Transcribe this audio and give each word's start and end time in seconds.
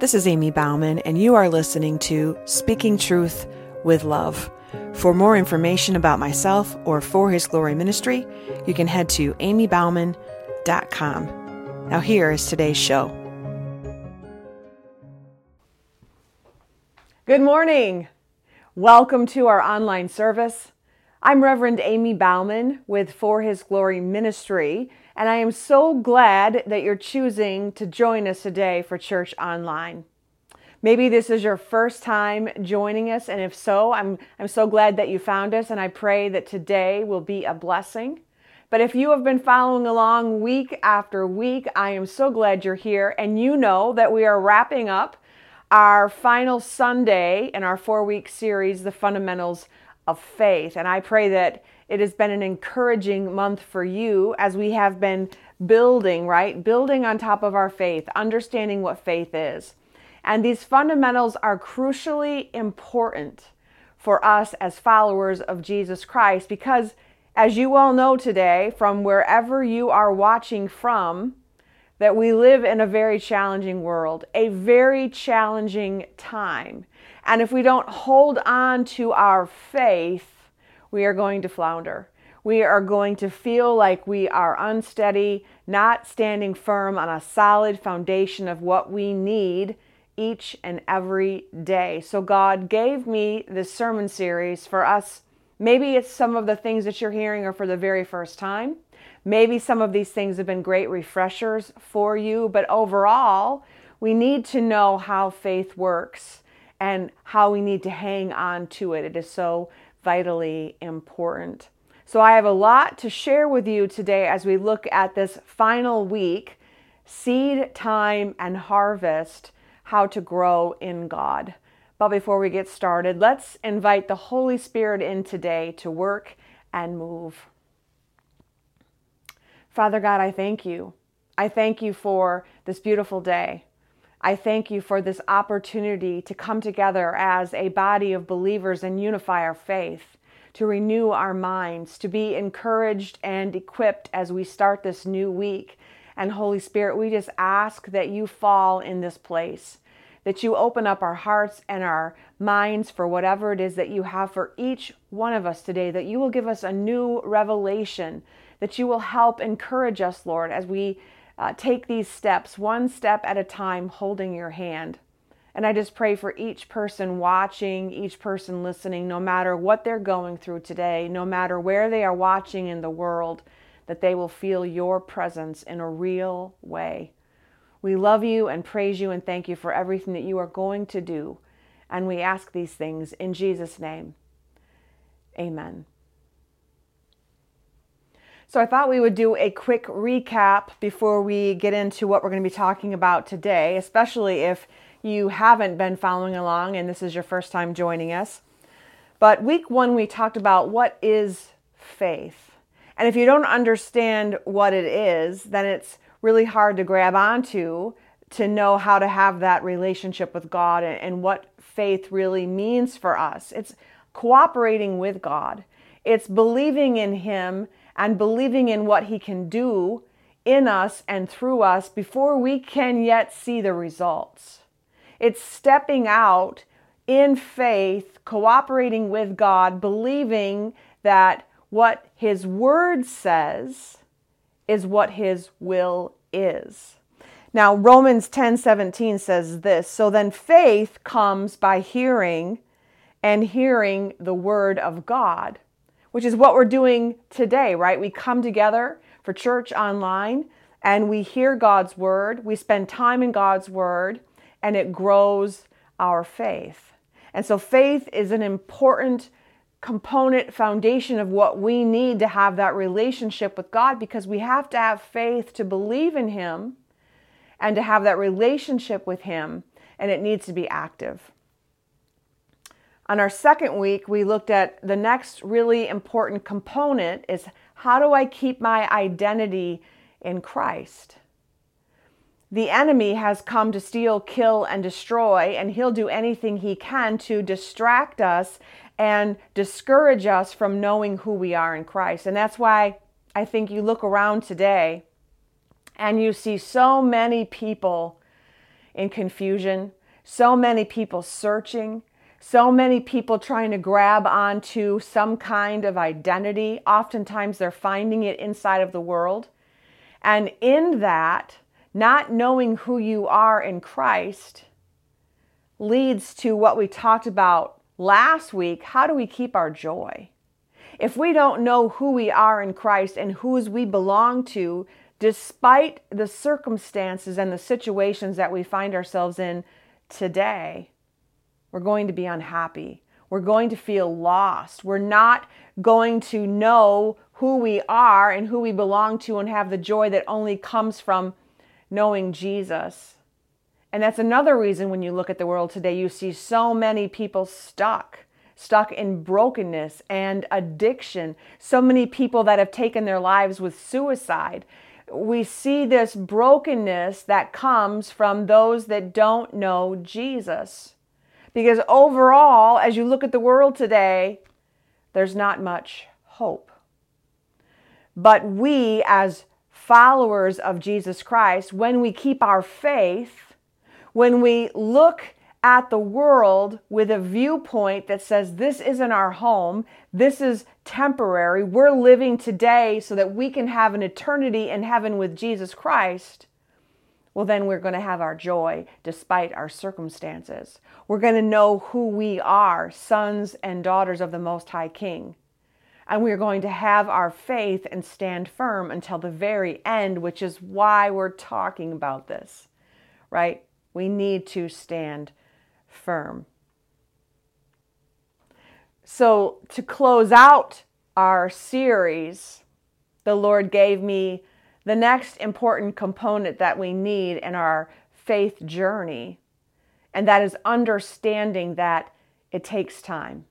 This 0.00 0.12
is 0.12 0.26
Ammie 0.26 0.50
Bouwman, 0.50 1.00
and 1.04 1.16
you 1.16 1.36
are 1.36 1.48
listening 1.48 2.00
to 2.00 2.36
Speaking 2.46 2.98
Truth 2.98 3.46
with 3.84 4.02
Love. 4.02 4.50
For 4.92 5.14
more 5.14 5.36
information 5.36 5.94
about 5.94 6.18
myself 6.18 6.76
or 6.84 7.00
For 7.00 7.30
His 7.30 7.46
Glory 7.46 7.76
Ministry, 7.76 8.26
you 8.66 8.74
can 8.74 8.88
head 8.88 9.08
to 9.10 9.34
ammiebouwman.com. 9.34 11.26
Now, 11.88 12.00
here 12.00 12.32
is 12.32 12.48
today's 12.48 12.76
show. 12.76 13.06
Good 17.24 17.40
morning. 17.40 18.08
Welcome 18.74 19.26
to 19.26 19.46
our 19.46 19.62
online 19.62 20.08
service. 20.08 20.72
I'm 21.22 21.40
Reverend 21.40 21.78
Ammie 21.78 22.18
Bouwman 22.18 22.80
with 22.88 23.12
For 23.12 23.42
His 23.42 23.62
Glory 23.62 24.00
Ministry, 24.00 24.90
and 25.16 25.28
I 25.28 25.36
am 25.36 25.52
so 25.52 25.94
glad 25.94 26.64
that 26.66 26.82
you're 26.82 26.96
choosing 26.96 27.72
to 27.72 27.86
join 27.86 28.26
us 28.26 28.42
today 28.42 28.82
for 28.82 28.98
Church 28.98 29.34
Online. 29.38 30.04
Maybe 30.82 31.08
this 31.08 31.30
is 31.30 31.44
your 31.44 31.56
first 31.56 32.02
time 32.02 32.48
joining 32.60 33.10
us, 33.10 33.28
and 33.28 33.40
if 33.40 33.54
so, 33.54 33.92
I'm, 33.92 34.18
I'm 34.38 34.48
so 34.48 34.66
glad 34.66 34.96
that 34.96 35.08
you 35.08 35.18
found 35.18 35.54
us, 35.54 35.70
and 35.70 35.80
I 35.80 35.88
pray 35.88 36.28
that 36.30 36.46
today 36.46 37.04
will 37.04 37.20
be 37.20 37.44
a 37.44 37.54
blessing. 37.54 38.20
But 38.70 38.80
if 38.80 38.94
you 38.94 39.10
have 39.10 39.22
been 39.22 39.38
following 39.38 39.86
along 39.86 40.40
week 40.40 40.78
after 40.82 41.26
week, 41.26 41.68
I 41.76 41.90
am 41.90 42.06
so 42.06 42.30
glad 42.30 42.64
you're 42.64 42.74
here, 42.74 43.14
and 43.16 43.40
you 43.40 43.56
know 43.56 43.92
that 43.92 44.12
we 44.12 44.24
are 44.24 44.40
wrapping 44.40 44.88
up 44.88 45.16
our 45.70 46.08
final 46.08 46.60
Sunday 46.60 47.50
in 47.54 47.62
our 47.62 47.76
four 47.76 48.04
week 48.04 48.28
series, 48.28 48.82
The 48.82 48.92
Fundamentals 48.92 49.68
of 50.06 50.18
faith. 50.18 50.76
And 50.76 50.86
I 50.86 51.00
pray 51.00 51.28
that 51.30 51.64
it 51.88 52.00
has 52.00 52.14
been 52.14 52.30
an 52.30 52.42
encouraging 52.42 53.34
month 53.34 53.60
for 53.60 53.84
you 53.84 54.34
as 54.38 54.56
we 54.56 54.72
have 54.72 54.98
been 55.00 55.28
building, 55.64 56.26
right? 56.26 56.62
Building 56.62 57.04
on 57.04 57.18
top 57.18 57.42
of 57.42 57.54
our 57.54 57.70
faith, 57.70 58.08
understanding 58.16 58.82
what 58.82 59.04
faith 59.04 59.34
is. 59.34 59.74
And 60.24 60.44
these 60.44 60.64
fundamentals 60.64 61.36
are 61.36 61.58
crucially 61.58 62.48
important 62.54 63.50
for 63.98 64.24
us 64.24 64.54
as 64.54 64.78
followers 64.78 65.40
of 65.40 65.62
Jesus 65.62 66.04
Christ 66.04 66.48
because, 66.48 66.94
as 67.36 67.56
you 67.56 67.76
all 67.76 67.92
know 67.92 68.16
today, 68.16 68.72
from 68.76 69.02
wherever 69.02 69.62
you 69.62 69.90
are 69.90 70.12
watching 70.12 70.68
from, 70.68 71.34
that 71.98 72.16
we 72.16 72.32
live 72.32 72.64
in 72.64 72.80
a 72.80 72.86
very 72.86 73.18
challenging 73.18 73.82
world, 73.82 74.24
a 74.34 74.48
very 74.48 75.08
challenging 75.08 76.06
time. 76.16 76.86
And 77.24 77.40
if 77.40 77.52
we 77.52 77.62
don't 77.62 77.88
hold 77.88 78.38
on 78.44 78.84
to 78.86 79.12
our 79.12 79.46
faith, 79.46 80.33
we 80.94 81.04
are 81.04 81.12
going 81.12 81.42
to 81.42 81.48
flounder. 81.48 82.08
We 82.44 82.62
are 82.62 82.80
going 82.80 83.16
to 83.16 83.28
feel 83.28 83.74
like 83.74 84.06
we 84.06 84.28
are 84.28 84.56
unsteady, 84.56 85.44
not 85.66 86.06
standing 86.06 86.54
firm 86.54 86.96
on 86.96 87.08
a 87.08 87.20
solid 87.20 87.80
foundation 87.80 88.46
of 88.46 88.62
what 88.62 88.92
we 88.92 89.12
need 89.12 89.74
each 90.16 90.56
and 90.62 90.80
every 90.86 91.46
day. 91.64 92.00
So, 92.00 92.22
God 92.22 92.68
gave 92.68 93.08
me 93.08 93.44
this 93.48 93.74
sermon 93.74 94.08
series 94.08 94.68
for 94.68 94.86
us. 94.86 95.22
Maybe 95.58 95.96
it's 95.96 96.10
some 96.10 96.36
of 96.36 96.46
the 96.46 96.54
things 96.54 96.84
that 96.84 97.00
you're 97.00 97.10
hearing 97.10 97.44
are 97.44 97.52
for 97.52 97.66
the 97.66 97.76
very 97.76 98.04
first 98.04 98.38
time. 98.38 98.76
Maybe 99.24 99.58
some 99.58 99.82
of 99.82 99.92
these 99.92 100.10
things 100.10 100.36
have 100.36 100.46
been 100.46 100.62
great 100.62 100.88
refreshers 100.88 101.72
for 101.76 102.16
you, 102.16 102.48
but 102.50 102.70
overall, 102.70 103.64
we 103.98 104.14
need 104.14 104.44
to 104.46 104.60
know 104.60 104.98
how 104.98 105.30
faith 105.30 105.76
works 105.76 106.44
and 106.78 107.10
how 107.24 107.50
we 107.50 107.60
need 107.60 107.82
to 107.82 107.90
hang 107.90 108.32
on 108.32 108.66
to 108.66 108.92
it. 108.92 109.04
It 109.04 109.16
is 109.16 109.28
so 109.28 109.70
vitally 110.04 110.76
important. 110.80 111.70
So, 112.06 112.20
I 112.20 112.32
have 112.32 112.44
a 112.44 112.52
lot 112.52 112.98
to 112.98 113.10
share 113.10 113.48
with 113.48 113.66
you 113.66 113.86
today 113.86 114.28
as 114.28 114.44
we 114.44 114.56
look 114.56 114.86
at 114.92 115.14
this 115.14 115.38
final 115.46 116.04
week 116.06 116.58
seed 117.04 117.74
time 117.74 118.34
and 118.38 118.56
harvest, 118.56 119.52
how 119.84 120.06
to 120.06 120.20
grow 120.20 120.74
in 120.80 121.08
God. 121.08 121.54
But 121.98 122.08
before 122.08 122.38
we 122.38 122.50
get 122.50 122.68
started, 122.68 123.18
let's 123.18 123.56
invite 123.62 124.08
the 124.08 124.16
Holy 124.16 124.58
Spirit 124.58 125.02
in 125.02 125.24
today 125.24 125.72
to 125.78 125.90
work 125.90 126.36
and 126.72 126.98
move. 126.98 127.46
Father 129.68 130.00
God, 130.00 130.20
I 130.20 130.30
thank 130.30 130.64
you. 130.64 130.94
I 131.36 131.48
thank 131.48 131.82
you 131.82 131.92
for 131.92 132.46
this 132.64 132.78
beautiful 132.78 133.20
day. 133.20 133.64
I 134.26 134.36
thank 134.36 134.70
you 134.70 134.80
for 134.80 135.02
this 135.02 135.20
opportunity 135.28 136.22
to 136.22 136.34
come 136.34 136.62
together 136.62 137.14
as 137.14 137.52
a 137.52 137.68
body 137.68 138.14
of 138.14 138.26
believers 138.26 138.82
and 138.82 138.98
unify 138.98 139.42
our 139.42 139.52
faith, 139.52 140.16
to 140.54 140.64
renew 140.64 141.10
our 141.10 141.34
minds, 141.34 141.98
to 141.98 142.08
be 142.08 142.34
encouraged 142.34 143.18
and 143.22 143.54
equipped 143.54 144.08
as 144.14 144.32
we 144.32 144.42
start 144.42 144.82
this 144.82 145.04
new 145.04 145.30
week. 145.30 145.78
And 146.16 146.32
Holy 146.32 146.58
Spirit, 146.58 146.96
we 146.96 147.10
just 147.10 147.28
ask 147.36 147.88
that 147.88 148.08
you 148.08 148.26
fall 148.26 148.80
in 148.80 149.02
this 149.02 149.18
place, 149.18 149.76
that 150.24 150.42
you 150.42 150.56
open 150.56 150.86
up 150.86 151.02
our 151.02 151.16
hearts 151.16 151.60
and 151.68 151.84
our 151.84 152.16
minds 152.38 152.90
for 152.90 153.06
whatever 153.06 153.52
it 153.52 153.60
is 153.60 153.74
that 153.74 153.90
you 153.90 154.04
have 154.04 154.32
for 154.32 154.54
each 154.56 154.94
one 155.10 155.34
of 155.34 155.44
us 155.44 155.60
today, 155.60 155.90
that 155.90 156.06
you 156.06 156.18
will 156.18 156.30
give 156.30 156.48
us 156.48 156.62
a 156.62 156.72
new 156.72 157.20
revelation, 157.26 158.22
that 158.58 158.78
you 158.78 158.86
will 158.86 159.00
help 159.00 159.38
encourage 159.38 160.00
us, 160.00 160.24
Lord, 160.24 160.50
as 160.50 160.64
we 160.64 160.98
uh, 161.38 161.52
take 161.56 161.86
these 161.86 162.08
steps 162.08 162.58
one 162.58 162.88
step 162.88 163.20
at 163.24 163.36
a 163.36 163.44
time, 163.44 163.88
holding 163.88 164.34
your 164.34 164.50
hand. 164.50 164.98
And 165.54 165.66
I 165.66 165.72
just 165.72 165.94
pray 165.94 166.16
for 166.16 166.34
each 166.36 166.68
person 166.68 167.18
watching, 167.18 167.92
each 167.92 168.18
person 168.18 168.62
listening, 168.62 169.06
no 169.06 169.20
matter 169.20 169.56
what 169.56 169.84
they're 169.84 170.00
going 170.00 170.36
through 170.36 170.60
today, 170.60 171.08
no 171.08 171.24
matter 171.24 171.60
where 171.60 171.88
they 171.88 172.04
are 172.04 172.14
watching 172.14 172.66
in 172.66 172.80
the 172.80 172.90
world, 172.90 173.42
that 173.86 174.00
they 174.00 174.14
will 174.14 174.28
feel 174.28 174.66
your 174.66 175.00
presence 175.00 175.62
in 175.62 175.80
a 175.80 175.88
real 175.88 176.54
way. 176.60 177.12
We 177.82 177.96
love 177.96 178.24
you 178.24 178.48
and 178.48 178.64
praise 178.64 179.00
you 179.00 179.10
and 179.10 179.24
thank 179.24 179.48
you 179.48 179.56
for 179.56 179.72
everything 179.72 180.14
that 180.14 180.22
you 180.22 180.38
are 180.38 180.46
going 180.46 180.86
to 180.86 181.00
do. 181.00 181.38
And 181.90 182.06
we 182.08 182.20
ask 182.20 182.50
these 182.50 182.72
things 182.72 183.12
in 183.14 183.34
Jesus' 183.34 183.78
name. 183.78 184.14
Amen. 185.38 185.84
So 188.48 188.60
I 188.60 188.66
thought 188.66 188.88
we 188.88 189.00
would 189.00 189.14
do 189.14 189.36
a 189.36 189.50
quick 189.50 189.86
recap 189.86 190.68
before 190.80 191.22
we 191.22 191.54
get 191.54 191.74
into 191.74 192.06
what 192.06 192.22
we're 192.22 192.30
going 192.30 192.42
to 192.42 192.48
be 192.48 192.54
talking 192.54 192.94
about 192.94 193.26
today, 193.26 193.76
especially 193.76 194.42
if 194.42 194.68
you 195.02 195.28
haven't 195.28 195.76
been 195.76 195.96
following 195.96 196.36
along 196.36 196.76
and 196.76 196.88
this 196.88 197.02
is 197.02 197.14
your 197.14 197.24
first 197.24 197.52
time 197.52 197.74
joining 197.74 198.12
us. 198.12 198.42
But 199.18 199.42
week 199.42 199.70
one, 199.70 199.94
we 199.94 200.06
talked 200.06 200.36
about 200.36 200.68
what 200.68 200.98
is 201.02 201.48
faith. 201.74 202.52
And 202.96 203.08
if 203.08 203.16
you 203.16 203.26
don't 203.26 203.44
understand 203.44 204.38
what 204.44 204.72
it 204.72 204.84
is, 204.84 205.44
then 205.44 205.66
it's 205.66 205.98
really 206.22 206.44
hard 206.44 206.76
to 206.76 206.84
grab 206.84 207.14
onto 207.14 207.92
to 208.30 208.48
know 208.48 208.78
how 208.78 208.98
to 208.98 209.06
have 209.06 209.40
that 209.40 209.62
relationship 209.62 210.34
with 210.34 210.50
God 210.50 210.82
and, 210.82 211.22
what 211.22 211.46
faith 211.60 212.10
really 212.10 212.46
means 212.46 212.96
for 212.96 213.18
us. 213.18 213.52
It's 213.52 213.74
cooperating 214.12 214.98
with 214.98 215.20
God, 215.20 215.64
it's 216.04 216.28
believing 216.28 216.96
in 216.96 217.14
Him 217.14 217.68
and 217.96 218.18
believing 218.18 218.68
in 218.68 218.86
what 218.86 219.04
He 219.04 219.18
can 219.18 219.48
do 219.48 220.02
in 220.44 220.68
us 220.68 221.02
and 221.08 221.28
through 221.28 221.62
us 221.62 221.88
before 221.88 222.38
we 222.38 222.58
can 222.58 223.02
yet 223.02 223.32
see 223.32 223.60
the 223.60 223.72
results. 223.72 224.60
It's 225.18 225.40
stepping 225.40 226.06
out 226.06 226.64
in 227.06 227.36
faith, 227.36 228.18
cooperating 228.24 229.10
with 229.10 229.36
God, 229.36 229.80
believing 229.80 230.74
that 231.02 231.46
what 231.70 232.06
His 232.14 232.46
Word 232.46 233.06
says 233.06 233.98
is 234.66 234.86
what 234.86 235.10
His 235.10 235.50
will 235.60 236.14
is. 236.32 236.96
Now, 237.52 237.74
Romans 237.74 238.28
10 238.28 238.56
17 238.56 239.18
says 239.18 239.60
this 239.60 239.88
So 239.88 240.10
then 240.10 240.30
faith 240.30 240.98
comes 241.04 241.56
by 241.56 241.80
hearing, 241.80 242.58
and 243.22 243.44
hearing 243.44 244.14
the 244.18 244.34
Word 244.34 244.78
of 244.78 245.06
God 245.06 245.58
which 246.14 246.24
is 246.24 246.36
what 246.36 246.54
we're 246.54 246.64
doing 246.64 247.16
today, 247.28 247.74
right? 247.74 247.98
We 247.98 248.08
come 248.08 248.40
together 248.40 249.00
for 249.24 249.32
church 249.32 249.72
online 249.72 250.44
and 250.80 251.08
we 251.08 251.22
hear 251.22 251.56
God's 251.56 251.98
word, 251.98 252.44
we 252.44 252.54
spend 252.54 252.88
time 252.88 253.20
in 253.20 253.32
God's 253.32 253.68
word, 253.68 254.20
and 254.62 254.76
it 254.76 254.92
grows 254.92 255.64
our 255.98 256.22
faith. 256.22 256.92
And 257.32 257.44
so, 257.44 257.58
faith 257.58 258.08
is 258.12 258.30
an 258.30 258.42
important 258.42 259.28
component, 259.80 260.54
foundation 260.54 261.18
of 261.18 261.30
what 261.30 261.58
we 261.58 261.82
need 261.82 262.20
to 262.20 262.28
have 262.28 262.54
that 262.54 262.76
relationship 262.76 263.56
with 263.56 263.72
God 263.72 263.98
because 263.98 264.24
we 264.24 264.38
have 264.38 264.70
to 264.70 264.76
have 264.76 265.02
faith 265.02 265.52
to 265.54 265.64
believe 265.64 266.14
in 266.14 266.28
Him 266.28 266.74
and 267.58 267.74
to 267.74 267.82
have 267.82 268.04
that 268.04 268.18
relationship 268.18 269.04
with 269.04 269.22
Him, 269.22 269.64
and 269.98 270.12
it 270.12 270.22
needs 270.22 270.46
to 270.46 270.52
be 270.52 270.68
active. 270.68 271.32
On 273.06 273.20
our 273.20 273.30
second 273.30 273.78
week, 273.78 274.08
we 274.08 274.24
looked 274.24 274.50
at 274.50 274.80
the 274.86 274.96
next 274.96 275.42
really 275.42 275.88
important 275.88 276.44
component 276.44 277.24
is 277.28 277.46
how 277.74 277.98
do 277.98 278.14
I 278.14 278.24
keep 278.24 278.60
my 278.60 278.90
identity 278.90 279.82
in 280.22 280.40
Christ? 280.40 281.16
The 282.50 282.70
enemy 282.70 283.14
has 283.14 283.42
come 283.42 283.72
to 283.72 283.80
steal, 283.80 284.20
kill, 284.20 284.64
and 284.64 284.82
destroy, 284.82 285.56
and 285.56 285.72
he'll 285.72 285.90
do 285.90 286.08
anything 286.08 286.58
he 286.58 286.76
can 286.76 287.18
to 287.18 287.42
distract 287.42 288.20
us 288.20 288.58
and 288.96 289.36
discourage 289.54 290.24
us 290.24 290.52
from 290.52 290.80
knowing 290.80 291.18
who 291.18 291.32
we 291.32 291.52
are 291.52 291.74
in 291.74 291.84
Christ. 291.84 292.26
And 292.26 292.36
that's 292.36 292.58
why 292.58 292.98
I 293.34 293.44
think 293.44 293.70
you 293.70 293.82
look 293.82 294.04
around 294.04 294.44
today 294.44 295.04
and 295.96 296.22
you 296.22 296.32
see 296.32 296.56
so 296.56 297.02
many 297.02 297.44
people 297.44 298.20
in 298.94 299.08
confusion, 299.08 299.92
so 300.22 300.54
many 300.56 300.84
people 300.84 301.22
searching, 301.22 302.02
so 302.46 302.70
many 302.70 303.00
people 303.00 303.38
trying 303.38 303.70
to 303.70 303.78
grab 303.78 304.26
onto 304.26 305.00
some 305.00 305.34
kind 305.34 305.82
of 305.82 305.96
identity. 305.96 306.78
Oftentimes 306.86 307.56
they're 307.56 307.70
finding 307.70 308.22
it 308.22 308.38
inside 308.38 308.82
of 308.82 308.92
the 308.92 309.00
world. 309.00 309.48
And 310.20 310.52
in 310.60 311.00
that, 311.00 311.56
not 311.94 312.30
knowing 312.30 312.76
who 312.76 312.98
you 312.98 313.26
are 313.26 313.62
in 313.62 313.80
Christ 313.80 314.64
leads 315.78 316.34
to 316.34 316.54
what 316.54 316.76
we 316.76 316.86
talked 316.86 317.26
about 317.26 317.80
last 317.96 318.52
week. 318.52 318.82
How 318.82 319.06
do 319.06 319.14
we 319.14 319.26
keep 319.26 319.56
our 319.56 319.70
joy? 319.70 320.28
If 321.00 321.16
we 321.16 321.32
don't 321.32 321.64
know 321.64 321.88
who 321.88 322.12
we 322.12 322.30
are 322.30 322.62
in 322.62 322.74
Christ 322.74 323.16
and 323.16 323.32
whose 323.32 323.70
we 323.70 323.86
belong 323.86 324.44
to, 324.46 324.86
despite 325.18 326.00
the 326.10 326.28
circumstances 326.28 327.38
and 327.38 327.50
the 327.50 327.58
situations 327.58 328.36
that 328.36 328.52
we 328.52 328.62
find 328.62 328.94
ourselves 328.94 329.38
in 329.38 329.64
today, 330.10 330.90
we're 331.74 331.80
going 331.80 332.06
to 332.06 332.12
be 332.12 332.26
unhappy. 332.26 333.02
We're 333.28 333.40
going 333.40 333.68
to 333.70 333.76
feel 333.76 334.16
lost. 334.16 334.84
We're 334.84 334.98
not 334.98 335.50
going 335.82 336.20
to 336.20 336.46
know 336.46 337.16
who 337.32 337.56
we 337.56 337.82
are 337.88 338.30
and 338.30 338.46
who 338.46 338.60
we 338.60 338.70
belong 338.70 339.18
to 339.18 339.40
and 339.40 339.48
have 339.48 339.70
the 339.70 339.76
joy 339.76 340.08
that 340.10 340.22
only 340.28 340.56
comes 340.56 341.00
from 341.00 341.34
knowing 341.90 342.32
Jesus. 342.32 343.14
And 343.92 344.04
that's 344.04 344.20
another 344.20 344.56
reason 344.56 344.88
when 344.88 345.02
you 345.02 345.10
look 345.10 345.28
at 345.28 345.38
the 345.38 345.48
world 345.48 345.70
today, 345.70 345.98
you 345.98 346.08
see 346.08 346.32
so 346.32 346.72
many 346.72 347.08
people 347.08 347.44
stuck, 347.44 348.20
stuck 348.54 348.92
in 348.92 349.24
brokenness 349.24 350.00
and 350.08 350.46
addiction. 350.52 351.34
So 351.58 351.82
many 351.82 352.06
people 352.06 352.44
that 352.44 352.60
have 352.60 352.70
taken 352.70 353.04
their 353.04 353.18
lives 353.18 353.60
with 353.60 353.76
suicide. 353.76 354.64
We 355.12 355.42
see 355.42 355.86
this 355.86 356.14
brokenness 356.14 357.22
that 357.24 357.52
comes 357.52 358.12
from 358.12 358.46
those 358.46 358.86
that 358.86 359.12
don't 359.12 359.52
know 359.52 359.96
Jesus. 359.96 360.94
Because 361.54 361.80
overall, 361.88 362.78
as 362.78 362.96
you 362.96 363.04
look 363.04 363.24
at 363.24 363.32
the 363.32 363.40
world 363.40 363.76
today, 363.76 364.40
there's 365.14 365.34
not 365.34 365.62
much 365.62 366.06
hope. 366.24 366.70
But 368.16 368.44
we, 368.44 369.02
as 369.06 369.44
followers 369.70 370.58
of 370.58 370.78
Jesus 370.78 371.22
Christ, 371.22 371.72
when 371.72 372.00
we 372.00 372.12
keep 372.12 372.42
our 372.42 372.60
faith, 372.60 373.54
when 374.12 374.40
we 374.40 374.70
look 374.74 375.34
at 375.62 375.88
the 375.88 375.98
world 375.98 376.78
with 376.90 377.10
a 377.10 377.18
viewpoint 377.18 378.06
that 378.06 378.20
says 378.20 378.56
this 378.56 378.80
isn't 378.80 379.12
our 379.12 379.30
home, 379.30 379.84
this 380.12 380.40
is 380.40 380.66
temporary, 380.84 381.64
we're 381.64 381.90
living 381.90 382.36
today 382.36 383.00
so 383.00 383.14
that 383.14 383.34
we 383.34 383.48
can 383.48 383.68
have 383.68 383.94
an 383.94 384.02
eternity 384.02 384.68
in 384.68 384.82
heaven 384.82 385.16
with 385.16 385.34
Jesus 385.34 385.72
Christ, 385.72 386.46
well, 387.34 387.44
then 387.44 387.66
we're 387.66 387.80
going 387.80 387.94
to 387.94 388.00
have 388.00 388.20
our 388.20 388.36
joy 388.36 388.86
despite 389.02 389.52
our 389.52 389.68
circumstances. 389.68 390.78
We're 391.08 391.18
going 391.18 391.34
to 391.34 391.42
know 391.42 391.80
who 391.80 392.08
we 392.08 392.40
are, 392.40 392.92
sons 392.92 393.56
and 393.62 393.82
daughters 393.82 394.20
of 394.20 394.30
the 394.30 394.38
Most 394.38 394.70
High 394.70 394.88
King. 394.88 395.34
And 396.06 396.22
we're 396.22 396.36
going 396.36 396.60
to 396.60 396.68
have 396.68 397.08
our 397.08 397.30
faith 397.30 397.86
and 397.90 398.04
stand 398.04 398.48
firm 398.48 398.90
until 398.90 399.18
the 399.18 399.30
very 399.30 399.80
end, 399.84 400.18
which 400.18 400.42
is 400.42 400.62
why 400.62 401.10
we're 401.10 401.30
talking 401.30 401.92
about 401.92 402.28
this, 402.28 402.68
right? 403.30 403.64
We 403.94 404.08
need 404.08 404.46
to 404.48 404.68
stand 404.68 405.32
firm. 405.88 406.46
So, 409.02 409.58
to 409.70 409.82
close 409.82 410.32
out 410.32 410.84
our 411.16 411.50
series, 411.50 412.64
the 413.24 413.34
Lord 413.34 413.70
gave 413.70 414.02
me 414.02 414.44
the 414.84 414.96
next 414.96 415.36
important 415.38 415.96
component 415.96 416.58
that 416.58 416.78
we 416.78 416.92
need 416.92 417.38
in 417.38 417.54
our 417.54 417.88
faith 418.12 418.64
journey, 418.64 419.38
and 420.12 420.28
that 420.28 420.42
is 420.42 420.56
understanding 420.64 421.74
that 421.74 422.12
it 422.52 422.62
takes 422.62 423.02
time. 423.02 423.46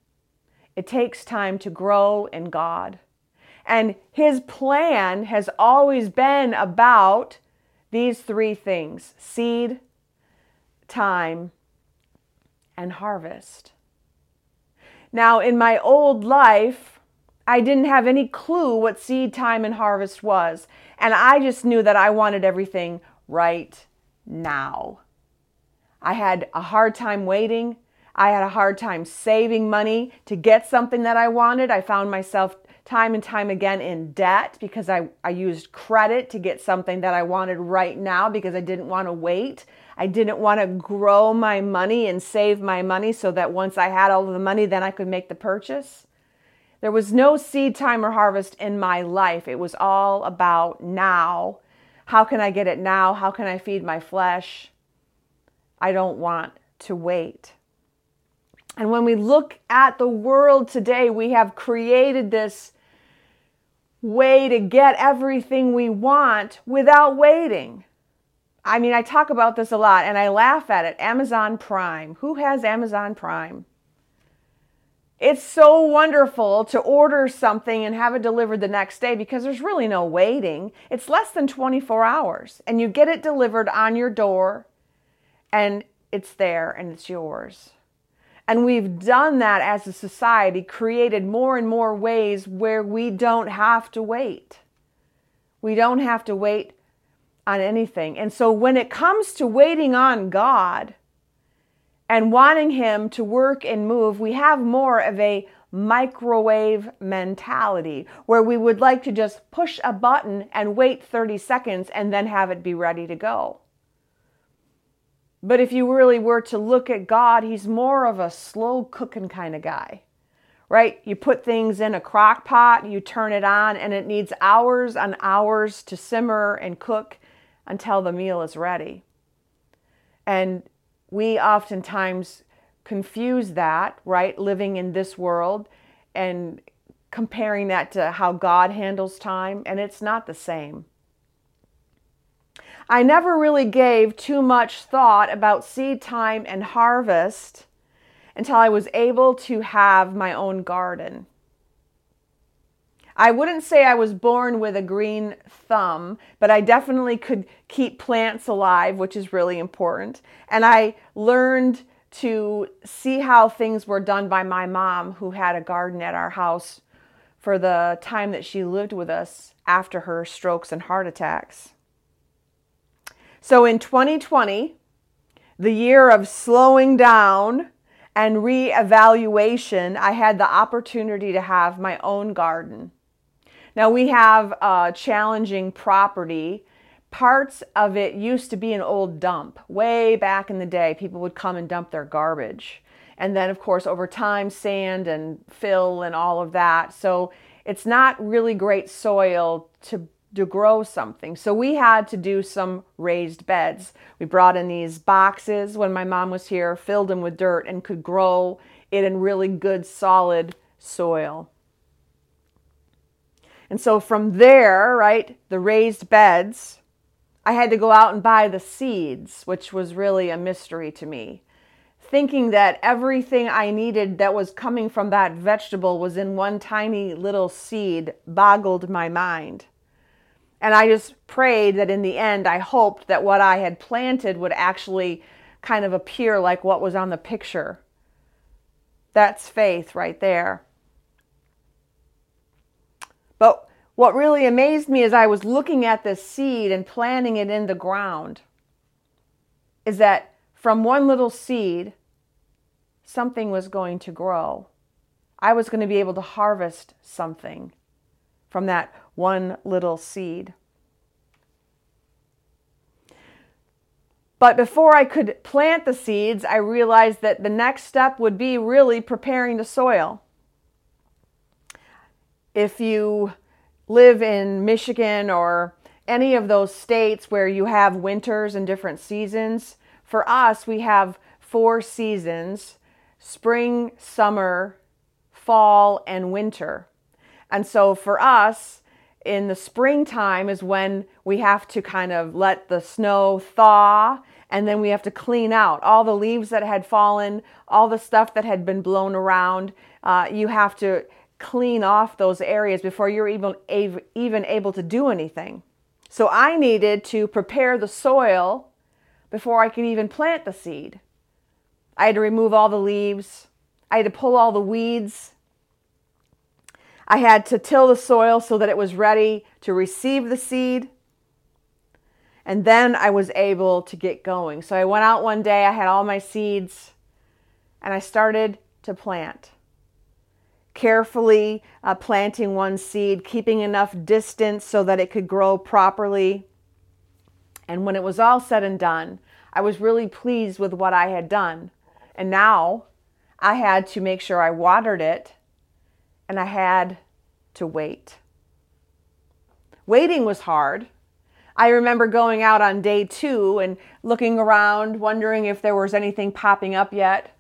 It 0.76 0.88
takes 0.88 1.26
time 1.26 1.60
to 1.60 1.70
grow 1.70 2.26
in 2.28 2.46
God. 2.46 3.00
And 3.66 3.96
His 4.12 4.42
plan 4.42 5.26
has 5.26 5.50
always 5.58 6.10
been 6.10 6.54
about 6.54 7.38
these 7.92 8.22
three 8.22 8.56
things 8.56 9.14
seed, 9.18 9.80
time, 10.88 11.52
and 12.76 12.94
harvest. 12.94 13.72
Now, 15.12 15.40
in 15.40 15.58
my 15.58 15.78
old 15.78 16.24
life, 16.24 16.93
I 17.46 17.60
didn't 17.60 17.86
have 17.86 18.08
any 18.08 18.28
clue 18.28 18.76
what 18.76 19.00
seed 19.00 19.34
time 19.34 19.66
and 19.66 19.76
harvest 19.76 20.24
was. 20.24 20.68
And 20.98 21.14
I 21.14 21.40
just 21.40 21.66
knew 21.66 21.84
that 21.84 21.96
I 21.96 22.10
wanted 22.10 22.46
everything 22.46 23.02
right 23.28 23.86
now. 24.26 25.00
I 26.02 26.14
had 26.14 26.50
a 26.54 26.62
hard 26.62 26.96
time 26.96 27.26
waiting. 27.26 27.78
I 28.16 28.30
had 28.30 28.44
a 28.44 28.50
hard 28.50 28.78
time 28.78 29.06
saving 29.06 29.70
money 29.70 30.12
to 30.26 30.36
get 30.36 30.70
something 30.70 31.04
that 31.04 31.18
I 31.18 31.28
wanted. 31.28 31.72
I 31.72 31.82
found 31.82 32.12
myself 32.12 32.56
time 32.86 33.14
and 33.14 33.24
time 33.24 33.50
again 33.50 33.82
in 33.82 34.12
debt 34.12 34.58
because 34.60 34.90
I, 34.90 35.10
I 35.24 35.30
used 35.30 35.72
credit 35.72 36.30
to 36.32 36.40
get 36.40 36.62
something 36.62 37.02
that 37.02 37.14
I 37.14 37.24
wanted 37.24 37.58
right 37.58 37.98
now 37.98 38.30
because 38.30 38.54
I 38.56 38.60
didn't 38.62 38.90
want 38.90 39.08
to 39.08 39.14
wait. 39.14 39.66
I 39.98 40.08
didn't 40.08 40.38
want 40.38 40.60
to 40.60 40.68
grow 40.68 41.34
my 41.34 41.62
money 41.62 42.08
and 42.08 42.22
save 42.22 42.62
my 42.62 42.82
money 42.82 43.14
so 43.14 43.32
that 43.32 43.52
once 43.52 43.78
I 43.78 43.90
had 43.90 44.12
all 44.12 44.28
of 44.28 44.34
the 44.34 44.40
money, 44.40 44.66
then 44.66 44.84
I 44.84 44.92
could 44.92 45.08
make 45.08 45.30
the 45.30 45.36
purchase. 45.36 46.06
There 46.84 46.92
was 46.92 47.14
no 47.14 47.38
seed 47.38 47.78
time 47.78 48.06
or 48.06 48.12
harvest 48.12 48.56
in 48.56 48.78
my 48.78 49.04
life. 49.04 49.48
It 49.48 49.58
was 49.58 49.74
all 49.80 50.26
about 50.26 50.84
now. 50.84 51.60
How 52.08 52.26
can 52.26 52.42
I 52.42 52.52
get 52.52 52.68
it 52.68 52.78
now? 52.78 53.14
How 53.14 53.32
can 53.32 53.48
I 53.48 53.58
feed 53.58 53.86
my 53.86 54.02
flesh? 54.02 54.70
I 55.80 55.94
don't 55.94 56.18
want 56.18 56.52
to 56.80 56.94
wait. 56.94 57.54
And 58.76 58.92
when 58.92 59.06
we 59.06 59.16
look 59.16 59.60
at 59.70 59.98
the 59.98 60.10
world 60.10 60.68
today, 60.68 61.10
we 61.10 61.30
have 61.30 61.56
created 61.56 62.32
this 62.32 62.74
way 64.02 64.50
to 64.50 64.60
get 64.60 64.98
everything 64.98 65.72
we 65.72 65.88
want 65.88 66.60
without 66.66 67.16
waiting. 67.16 67.86
I 68.66 68.80
mean, 68.80 68.92
I 68.92 69.04
talk 69.04 69.30
about 69.30 69.56
this 69.56 69.72
a 69.72 69.78
lot 69.78 70.04
and 70.04 70.18
I 70.18 70.28
laugh 70.28 70.70
at 70.70 70.84
it. 70.84 70.98
Amazon 71.00 71.58
Prime. 71.58 72.16
Who 72.16 72.36
has 72.36 72.66
Amazon 72.66 73.16
Prime? 73.16 73.64
It's 75.24 75.42
so 75.42 75.80
wonderful 75.80 76.66
to 76.66 76.80
order 76.80 77.30
something 77.30 77.86
and 77.86 77.96
have 77.96 78.14
it 78.14 78.22
delivered 78.22 78.60
the 78.60 78.68
next 78.68 79.00
day 79.00 79.16
because 79.16 79.44
there's 79.44 79.62
really 79.62 79.88
no 79.88 80.04
waiting. 80.04 80.74
It's 80.90 81.08
less 81.08 81.32
than 81.32 81.48
24 81.48 82.04
hours 82.04 82.62
and 82.68 82.82
you 82.82 82.90
get 82.90 83.08
it 83.08 83.24
delivered 83.24 83.70
on 83.70 83.96
your 83.96 84.10
door 84.10 84.68
and 85.50 85.86
it's 86.12 86.34
there 86.34 86.72
and 86.72 86.92
it's 86.92 87.08
yours. 87.08 87.70
And 88.50 88.66
we've 88.66 89.00
done 89.00 89.40
that 89.40 89.62
as 89.62 89.88
a 89.88 89.94
society, 89.94 90.62
created 90.62 91.24
more 91.24 91.58
and 91.58 91.70
more 91.70 91.96
ways 91.96 92.46
where 92.46 92.84
we 92.84 93.10
don't 93.10 93.48
have 93.48 93.90
to 93.92 94.04
wait. 94.04 94.60
We 95.62 95.74
don't 95.74 96.00
have 96.00 96.26
to 96.26 96.36
wait 96.36 96.74
on 97.48 97.62
anything. 97.62 98.20
And 98.20 98.34
so 98.34 98.52
when 98.52 98.76
it 98.76 98.90
comes 98.90 99.32
to 99.36 99.48
waiting 99.48 99.96
on 99.96 100.30
God, 100.30 100.96
and 102.14 102.32
wanting 102.32 102.70
him 102.70 103.10
to 103.10 103.24
work 103.24 103.66
and 103.66 103.88
move, 103.88 104.20
we 104.20 104.34
have 104.34 104.60
more 104.60 105.00
of 105.00 105.20
a 105.20 105.48
microwave 105.72 106.88
mentality 107.00 108.06
where 108.28 108.44
we 108.44 108.56
would 108.56 108.80
like 108.80 109.02
to 109.02 109.12
just 109.12 109.50
push 109.50 109.80
a 109.84 109.92
button 109.92 110.48
and 110.52 110.76
wait 110.76 111.04
30 111.04 111.40
seconds 111.40 111.90
and 111.90 112.14
then 112.14 112.28
have 112.28 112.52
it 112.52 112.62
be 112.62 112.76
ready 112.76 113.08
to 113.08 113.16
go. 113.16 113.62
But 115.42 115.60
if 115.60 115.72
you 115.72 115.92
really 115.92 116.20
were 116.20 116.42
to 116.42 116.60
look 116.60 116.88
at 116.92 117.08
God, 117.08 117.44
he's 117.44 117.68
more 117.68 118.06
of 118.06 118.20
a 118.20 118.30
slow 118.30 118.84
cooking 118.84 119.28
kind 119.28 119.56
of 119.56 119.64
guy, 119.64 120.04
right? 120.70 121.02
You 121.06 121.16
put 121.16 121.44
things 121.44 121.82
in 121.82 121.96
a 121.96 122.00
crock 122.00 122.46
pot, 122.46 122.86
you 122.86 123.02
turn 123.02 123.34
it 123.34 123.44
on, 123.44 123.76
and 123.76 123.92
it 123.92 124.06
needs 124.06 124.32
hours 124.40 124.96
and 124.96 125.16
hours 125.20 125.82
to 125.82 125.98
simmer 125.98 126.54
and 126.54 126.78
cook 126.78 127.18
until 127.66 128.04
the 128.04 128.14
meal 128.14 128.44
is 128.44 128.56
ready. 128.56 129.04
And 130.28 130.62
we 131.14 131.40
oftentimes 131.40 132.44
confuse 132.84 133.52
that, 133.52 134.00
right? 134.04 134.38
Living 134.38 134.78
in 134.78 134.94
this 134.94 135.16
world 135.16 135.70
and 136.16 136.60
comparing 137.12 137.68
that 137.68 137.92
to 137.92 138.12
how 138.12 138.34
God 138.34 138.72
handles 138.72 139.20
time, 139.20 139.62
and 139.68 139.80
it's 139.80 140.02
not 140.02 140.26
the 140.26 140.34
same. 140.34 140.86
I 142.90 143.04
never 143.04 143.38
really 143.38 143.66
gave 143.66 144.16
too 144.16 144.42
much 144.42 144.84
thought 144.84 145.32
about 145.32 145.64
seed 145.64 146.02
time 146.02 146.46
and 146.48 146.64
harvest 146.64 147.68
until 148.36 148.56
I 148.56 148.70
was 148.70 148.88
able 148.96 149.36
to 149.36 149.62
have 149.62 150.16
my 150.16 150.34
own 150.34 150.64
garden. 150.64 151.28
I 153.16 153.32
wouldn't 153.32 153.64
say 153.64 153.86
I 153.86 153.94
was 153.94 154.14
born 154.14 154.60
with 154.60 154.76
a 154.76 154.82
green 154.82 155.36
thumb, 155.48 156.18
but 156.40 156.50
I 156.50 156.62
definitely 156.62 157.18
could 157.18 157.46
keep 157.68 158.00
plants 158.00 158.48
alive, 158.48 158.98
which 158.98 159.16
is 159.16 159.34
really 159.34 159.60
important. 159.60 160.22
And 160.50 160.66
I 160.66 160.96
learned 161.16 161.84
to 162.12 162.68
see 162.84 163.20
how 163.20 163.50
things 163.50 163.88
were 163.88 164.00
done 164.00 164.30
by 164.30 164.44
my 164.44 164.66
mom, 164.66 165.14
who 165.14 165.32
had 165.32 165.56
a 165.56 165.62
garden 165.62 166.02
at 166.02 166.14
our 166.14 166.32
house 166.32 166.82
for 167.40 167.60
the 167.60 167.98
time 168.02 168.32
that 168.32 168.46
she 168.46 168.64
lived 168.64 168.94
with 168.94 169.10
us 169.10 169.54
after 169.68 170.02
her 170.02 170.24
strokes 170.26 170.72
and 170.72 170.84
heart 170.84 171.08
attacks. 171.08 171.74
So 173.42 173.66
in 173.66 173.80
2020, 173.80 174.76
the 175.60 175.72
year 175.72 176.10
of 176.10 176.28
slowing 176.28 176.98
down 176.98 177.70
and 178.16 178.38
reevaluation, 178.38 179.98
I 179.98 180.12
had 180.12 180.38
the 180.38 180.50
opportunity 180.50 181.32
to 181.34 181.42
have 181.42 181.80
my 181.80 181.98
own 182.00 182.34
garden. 182.34 182.92
Now 183.76 183.90
we 183.90 184.10
have 184.10 184.54
a 184.62 184.92
challenging 184.96 185.72
property. 185.72 186.66
Parts 187.12 187.64
of 187.76 187.98
it 187.98 188.16
used 188.16 188.50
to 188.52 188.58
be 188.58 188.74
an 188.74 188.82
old 188.82 189.20
dump. 189.20 189.60
Way 189.68 190.16
back 190.16 190.50
in 190.50 190.60
the 190.60 190.66
day, 190.66 190.96
people 191.00 191.22
would 191.22 191.36
come 191.36 191.56
and 191.56 191.70
dump 191.70 191.92
their 191.92 192.06
garbage. 192.06 192.84
And 193.18 193.36
then, 193.36 193.50
of 193.50 193.60
course, 193.60 193.86
over 193.86 194.08
time, 194.08 194.50
sand 194.50 195.08
and 195.08 195.40
fill 195.50 196.02
and 196.02 196.16
all 196.16 196.42
of 196.42 196.52
that. 196.54 196.94
So 196.94 197.32
it's 197.66 197.86
not 197.86 198.24
really 198.24 198.54
great 198.54 198.90
soil 198.90 199.70
to 199.84 200.08
to 200.36 200.46
grow 200.46 200.84
something. 200.84 201.36
So 201.36 201.54
we 201.54 201.76
had 201.76 202.08
to 202.08 202.18
do 202.18 202.42
some 202.42 202.84
raised 202.98 203.46
beds. 203.46 203.94
We 204.20 204.26
brought 204.26 204.58
in 204.58 204.68
these 204.68 204.98
boxes 204.98 205.78
when 205.78 205.94
my 205.94 206.04
mom 206.04 206.32
was 206.32 206.48
here, 206.48 206.76
filled 206.76 207.10
them 207.10 207.22
with 207.22 207.38
dirt, 207.38 207.68
and 207.68 207.84
could 207.84 208.02
grow 208.02 208.60
it 208.90 209.04
in 209.04 209.20
really 209.20 209.48
good, 209.48 209.86
solid 209.86 210.56
soil. 210.80 211.52
And 213.74 213.82
so 213.82 214.00
from 214.00 214.38
there, 214.38 214.96
right, 214.96 215.36
the 215.50 215.60
raised 215.60 216.08
beds, 216.08 216.82
I 217.44 217.54
had 217.54 217.72
to 217.72 217.76
go 217.76 217.92
out 217.92 218.14
and 218.14 218.22
buy 218.22 218.48
the 218.48 218.60
seeds, 218.60 219.42
which 219.46 219.74
was 219.74 219.96
really 219.96 220.30
a 220.30 220.38
mystery 220.38 220.92
to 220.92 221.08
me. 221.08 221.42
Thinking 222.00 222.52
that 222.52 222.78
everything 222.84 223.50
I 223.50 223.72
needed 223.72 224.20
that 224.20 224.36
was 224.36 224.52
coming 224.52 224.92
from 224.92 225.10
that 225.10 225.32
vegetable 225.32 225.98
was 225.98 226.18
in 226.18 226.36
one 226.36 226.60
tiny 226.60 227.16
little 227.16 227.50
seed 227.50 228.14
boggled 228.28 228.92
my 228.92 229.10
mind. 229.10 229.66
And 230.62 230.76
I 230.76 230.88
just 230.88 231.16
prayed 231.26 231.76
that 231.78 231.90
in 231.90 232.04
the 232.04 232.20
end, 232.20 232.48
I 232.48 232.60
hoped 232.60 233.08
that 233.08 233.24
what 233.24 233.42
I 233.42 233.58
had 233.58 233.80
planted 233.80 234.38
would 234.38 234.54
actually 234.54 235.24
kind 235.64 235.84
of 235.84 235.94
appear 235.94 236.40
like 236.40 236.64
what 236.64 236.80
was 236.80 236.94
on 236.94 237.10
the 237.10 237.18
picture. 237.18 237.80
That's 239.14 239.50
faith 239.50 239.96
right 239.96 240.20
there. 240.20 240.62
But 243.40 243.68
what 243.96 244.16
really 244.16 244.46
amazed 244.46 244.90
me 244.90 245.04
as 245.04 245.14
I 245.14 245.28
was 245.28 245.44
looking 245.44 245.86
at 245.86 246.04
this 246.04 246.24
seed 246.26 246.72
and 246.72 246.86
planting 246.86 247.38
it 247.38 247.50
in 247.50 247.68
the 247.68 247.76
ground 247.76 248.42
is 249.86 249.98
that 249.98 250.34
from 250.54 250.84
one 250.84 251.08
little 251.08 251.30
seed, 251.30 251.94
something 253.04 253.52
was 253.52 253.68
going 253.68 254.00
to 254.00 254.12
grow. 254.12 254.68
I 255.40 255.54
was 255.54 255.70
going 255.70 255.82
to 255.82 255.88
be 255.88 255.98
able 255.98 256.14
to 256.14 256.22
harvest 256.22 256.94
something 257.02 257.74
from 258.50 258.66
that 258.68 258.94
one 259.16 259.58
little 259.64 259.98
seed. 259.98 260.54
But 264.40 264.58
before 264.58 264.96
I 264.96 265.06
could 265.06 265.44
plant 265.44 265.86
the 265.86 265.94
seeds, 265.94 266.44
I 266.44 266.58
realized 266.58 267.22
that 267.22 267.44
the 267.44 267.50
next 267.50 267.84
step 267.84 268.20
would 268.20 268.38
be 268.38 268.58
really 268.58 269.02
preparing 269.02 269.58
the 269.58 269.66
soil 269.66 270.22
if 272.54 272.80
you 272.80 273.34
live 273.88 274.22
in 274.22 274.66
Michigan 274.66 275.30
or 275.30 275.76
any 276.08 276.36
of 276.36 276.48
those 276.48 276.74
states 276.74 277.32
where 277.32 277.48
you 277.48 277.66
have 277.66 277.96
winters 277.96 278.56
and 278.56 278.68
different 278.68 279.00
seasons, 279.00 279.78
for 280.04 280.28
us, 280.30 280.68
we 280.68 280.82
have 280.82 281.18
four 281.40 281.82
seasons 281.82 282.78
spring, 283.20 283.92
summer, 283.98 284.78
fall, 285.32 286.04
and 286.06 286.32
winter. 286.32 286.88
And 287.50 287.66
so 287.66 287.96
for 287.96 288.22
us, 288.22 288.82
in 289.26 289.48
the 289.48 289.56
springtime 289.56 290.50
is 290.50 290.62
when 290.62 291.06
we 291.24 291.38
have 291.38 291.68
to 291.70 291.82
kind 291.82 292.12
of 292.12 292.36
let 292.36 292.68
the 292.68 292.82
snow 292.82 293.40
thaw 293.40 294.22
and 294.50 294.68
then 294.68 294.82
we 294.82 294.90
have 294.90 295.02
to 295.04 295.12
clean 295.12 295.52
out 295.54 295.82
all 295.82 296.04
the 296.04 296.16
leaves 296.16 296.50
that 296.50 296.64
had 296.64 296.86
fallen, 296.86 297.42
all 297.68 297.88
the 297.88 297.98
stuff 297.98 298.34
that 298.34 298.46
had 298.46 298.66
been 298.66 298.82
blown 298.82 299.16
around. 299.16 299.74
Uh, 300.04 300.28
you 300.32 300.48
have 300.48 300.76
to 300.76 301.06
clean 301.44 301.84
off 301.84 302.18
those 302.18 302.42
areas 302.42 302.82
before 302.82 303.10
you're 303.10 303.28
even, 303.28 303.54
even 304.16 304.46
able 304.46 304.74
to 304.74 304.82
do 304.82 305.10
anything. 305.10 305.62
So 306.10 306.30
I 306.30 306.58
needed 306.58 307.04
to 307.06 307.28
prepare 307.28 307.78
the 307.78 307.88
soil 307.88 308.70
before 309.30 309.62
I 309.62 309.70
could 309.70 309.86
even 309.86 310.08
plant 310.08 310.46
the 310.46 310.54
seed. 310.54 311.00
I 311.98 312.08
had 312.08 312.16
to 312.16 312.22
remove 312.22 312.54
all 312.54 312.70
the 312.70 312.80
leaves. 312.80 313.48
I 313.92 313.98
had 313.98 314.06
to 314.06 314.12
pull 314.12 314.36
all 314.36 314.52
the 314.52 314.60
weeds. 314.60 315.34
I 317.08 317.18
had 317.18 317.46
to 317.48 317.60
till 317.60 317.88
the 317.88 317.96
soil 317.96 318.40
so 318.40 318.58
that 318.58 318.70
it 318.70 318.78
was 318.78 318.96
ready 318.96 319.46
to 319.62 319.74
receive 319.74 320.30
the 320.30 320.38
seed. 320.38 320.90
And 322.46 322.66
then 322.66 322.96
I 322.96 323.10
was 323.10 323.32
able 323.36 323.82
to 323.84 323.96
get 323.96 324.24
going. 324.24 324.62
So 324.62 324.76
I 324.76 324.86
went 324.86 325.04
out 325.04 325.24
one 325.24 325.44
day, 325.44 325.66
I 325.66 325.72
had 325.72 325.88
all 325.88 326.04
my 326.04 326.20
seeds, 326.20 326.92
and 327.82 327.94
I 327.94 328.00
started 328.00 328.58
to 328.84 328.94
plant 328.94 329.52
carefully 330.74 331.64
uh, 331.84 331.96
planting 331.96 332.56
one 332.56 332.78
seed, 332.78 333.24
keeping 333.24 333.60
enough 333.60 333.96
distance 334.04 334.66
so 334.66 334.84
that 334.84 335.00
it 335.00 335.12
could 335.12 335.28
grow 335.28 335.58
properly. 335.58 336.48
And 337.68 337.86
when 337.86 337.96
it 337.96 338.04
was 338.04 338.20
all 338.20 338.40
said 338.40 338.64
and 338.64 338.80
done, 338.80 339.20
I 339.54 339.62
was 339.62 339.80
really 339.80 340.08
pleased 340.08 340.60
with 340.60 340.74
what 340.74 340.94
I 340.94 341.08
had 341.08 341.30
done. 341.30 341.72
And 342.16 342.30
now 342.30 342.86
I 343.40 343.56
had 343.56 343.88
to 343.88 344.02
make 344.02 344.22
sure 344.22 344.42
I 344.42 344.52
watered 344.52 345.02
it 345.02 345.34
and 346.28 346.40
I 346.40 346.46
had 346.46 346.98
to 347.56 347.68
wait. 347.68 348.18
Waiting 349.86 350.26
was 350.26 350.42
hard. 350.42 350.88
I 351.56 351.68
remember 351.68 352.08
going 352.08 352.42
out 352.42 352.62
on 352.62 352.82
day 352.82 353.06
two 353.06 353.60
and 353.60 353.78
looking 354.02 354.40
around, 354.40 355.00
wondering 355.00 355.46
if 355.46 355.62
there 355.62 355.76
was 355.76 355.94
anything 355.94 356.32
popping 356.32 356.74
up 356.74 356.94
yet. 356.94 357.36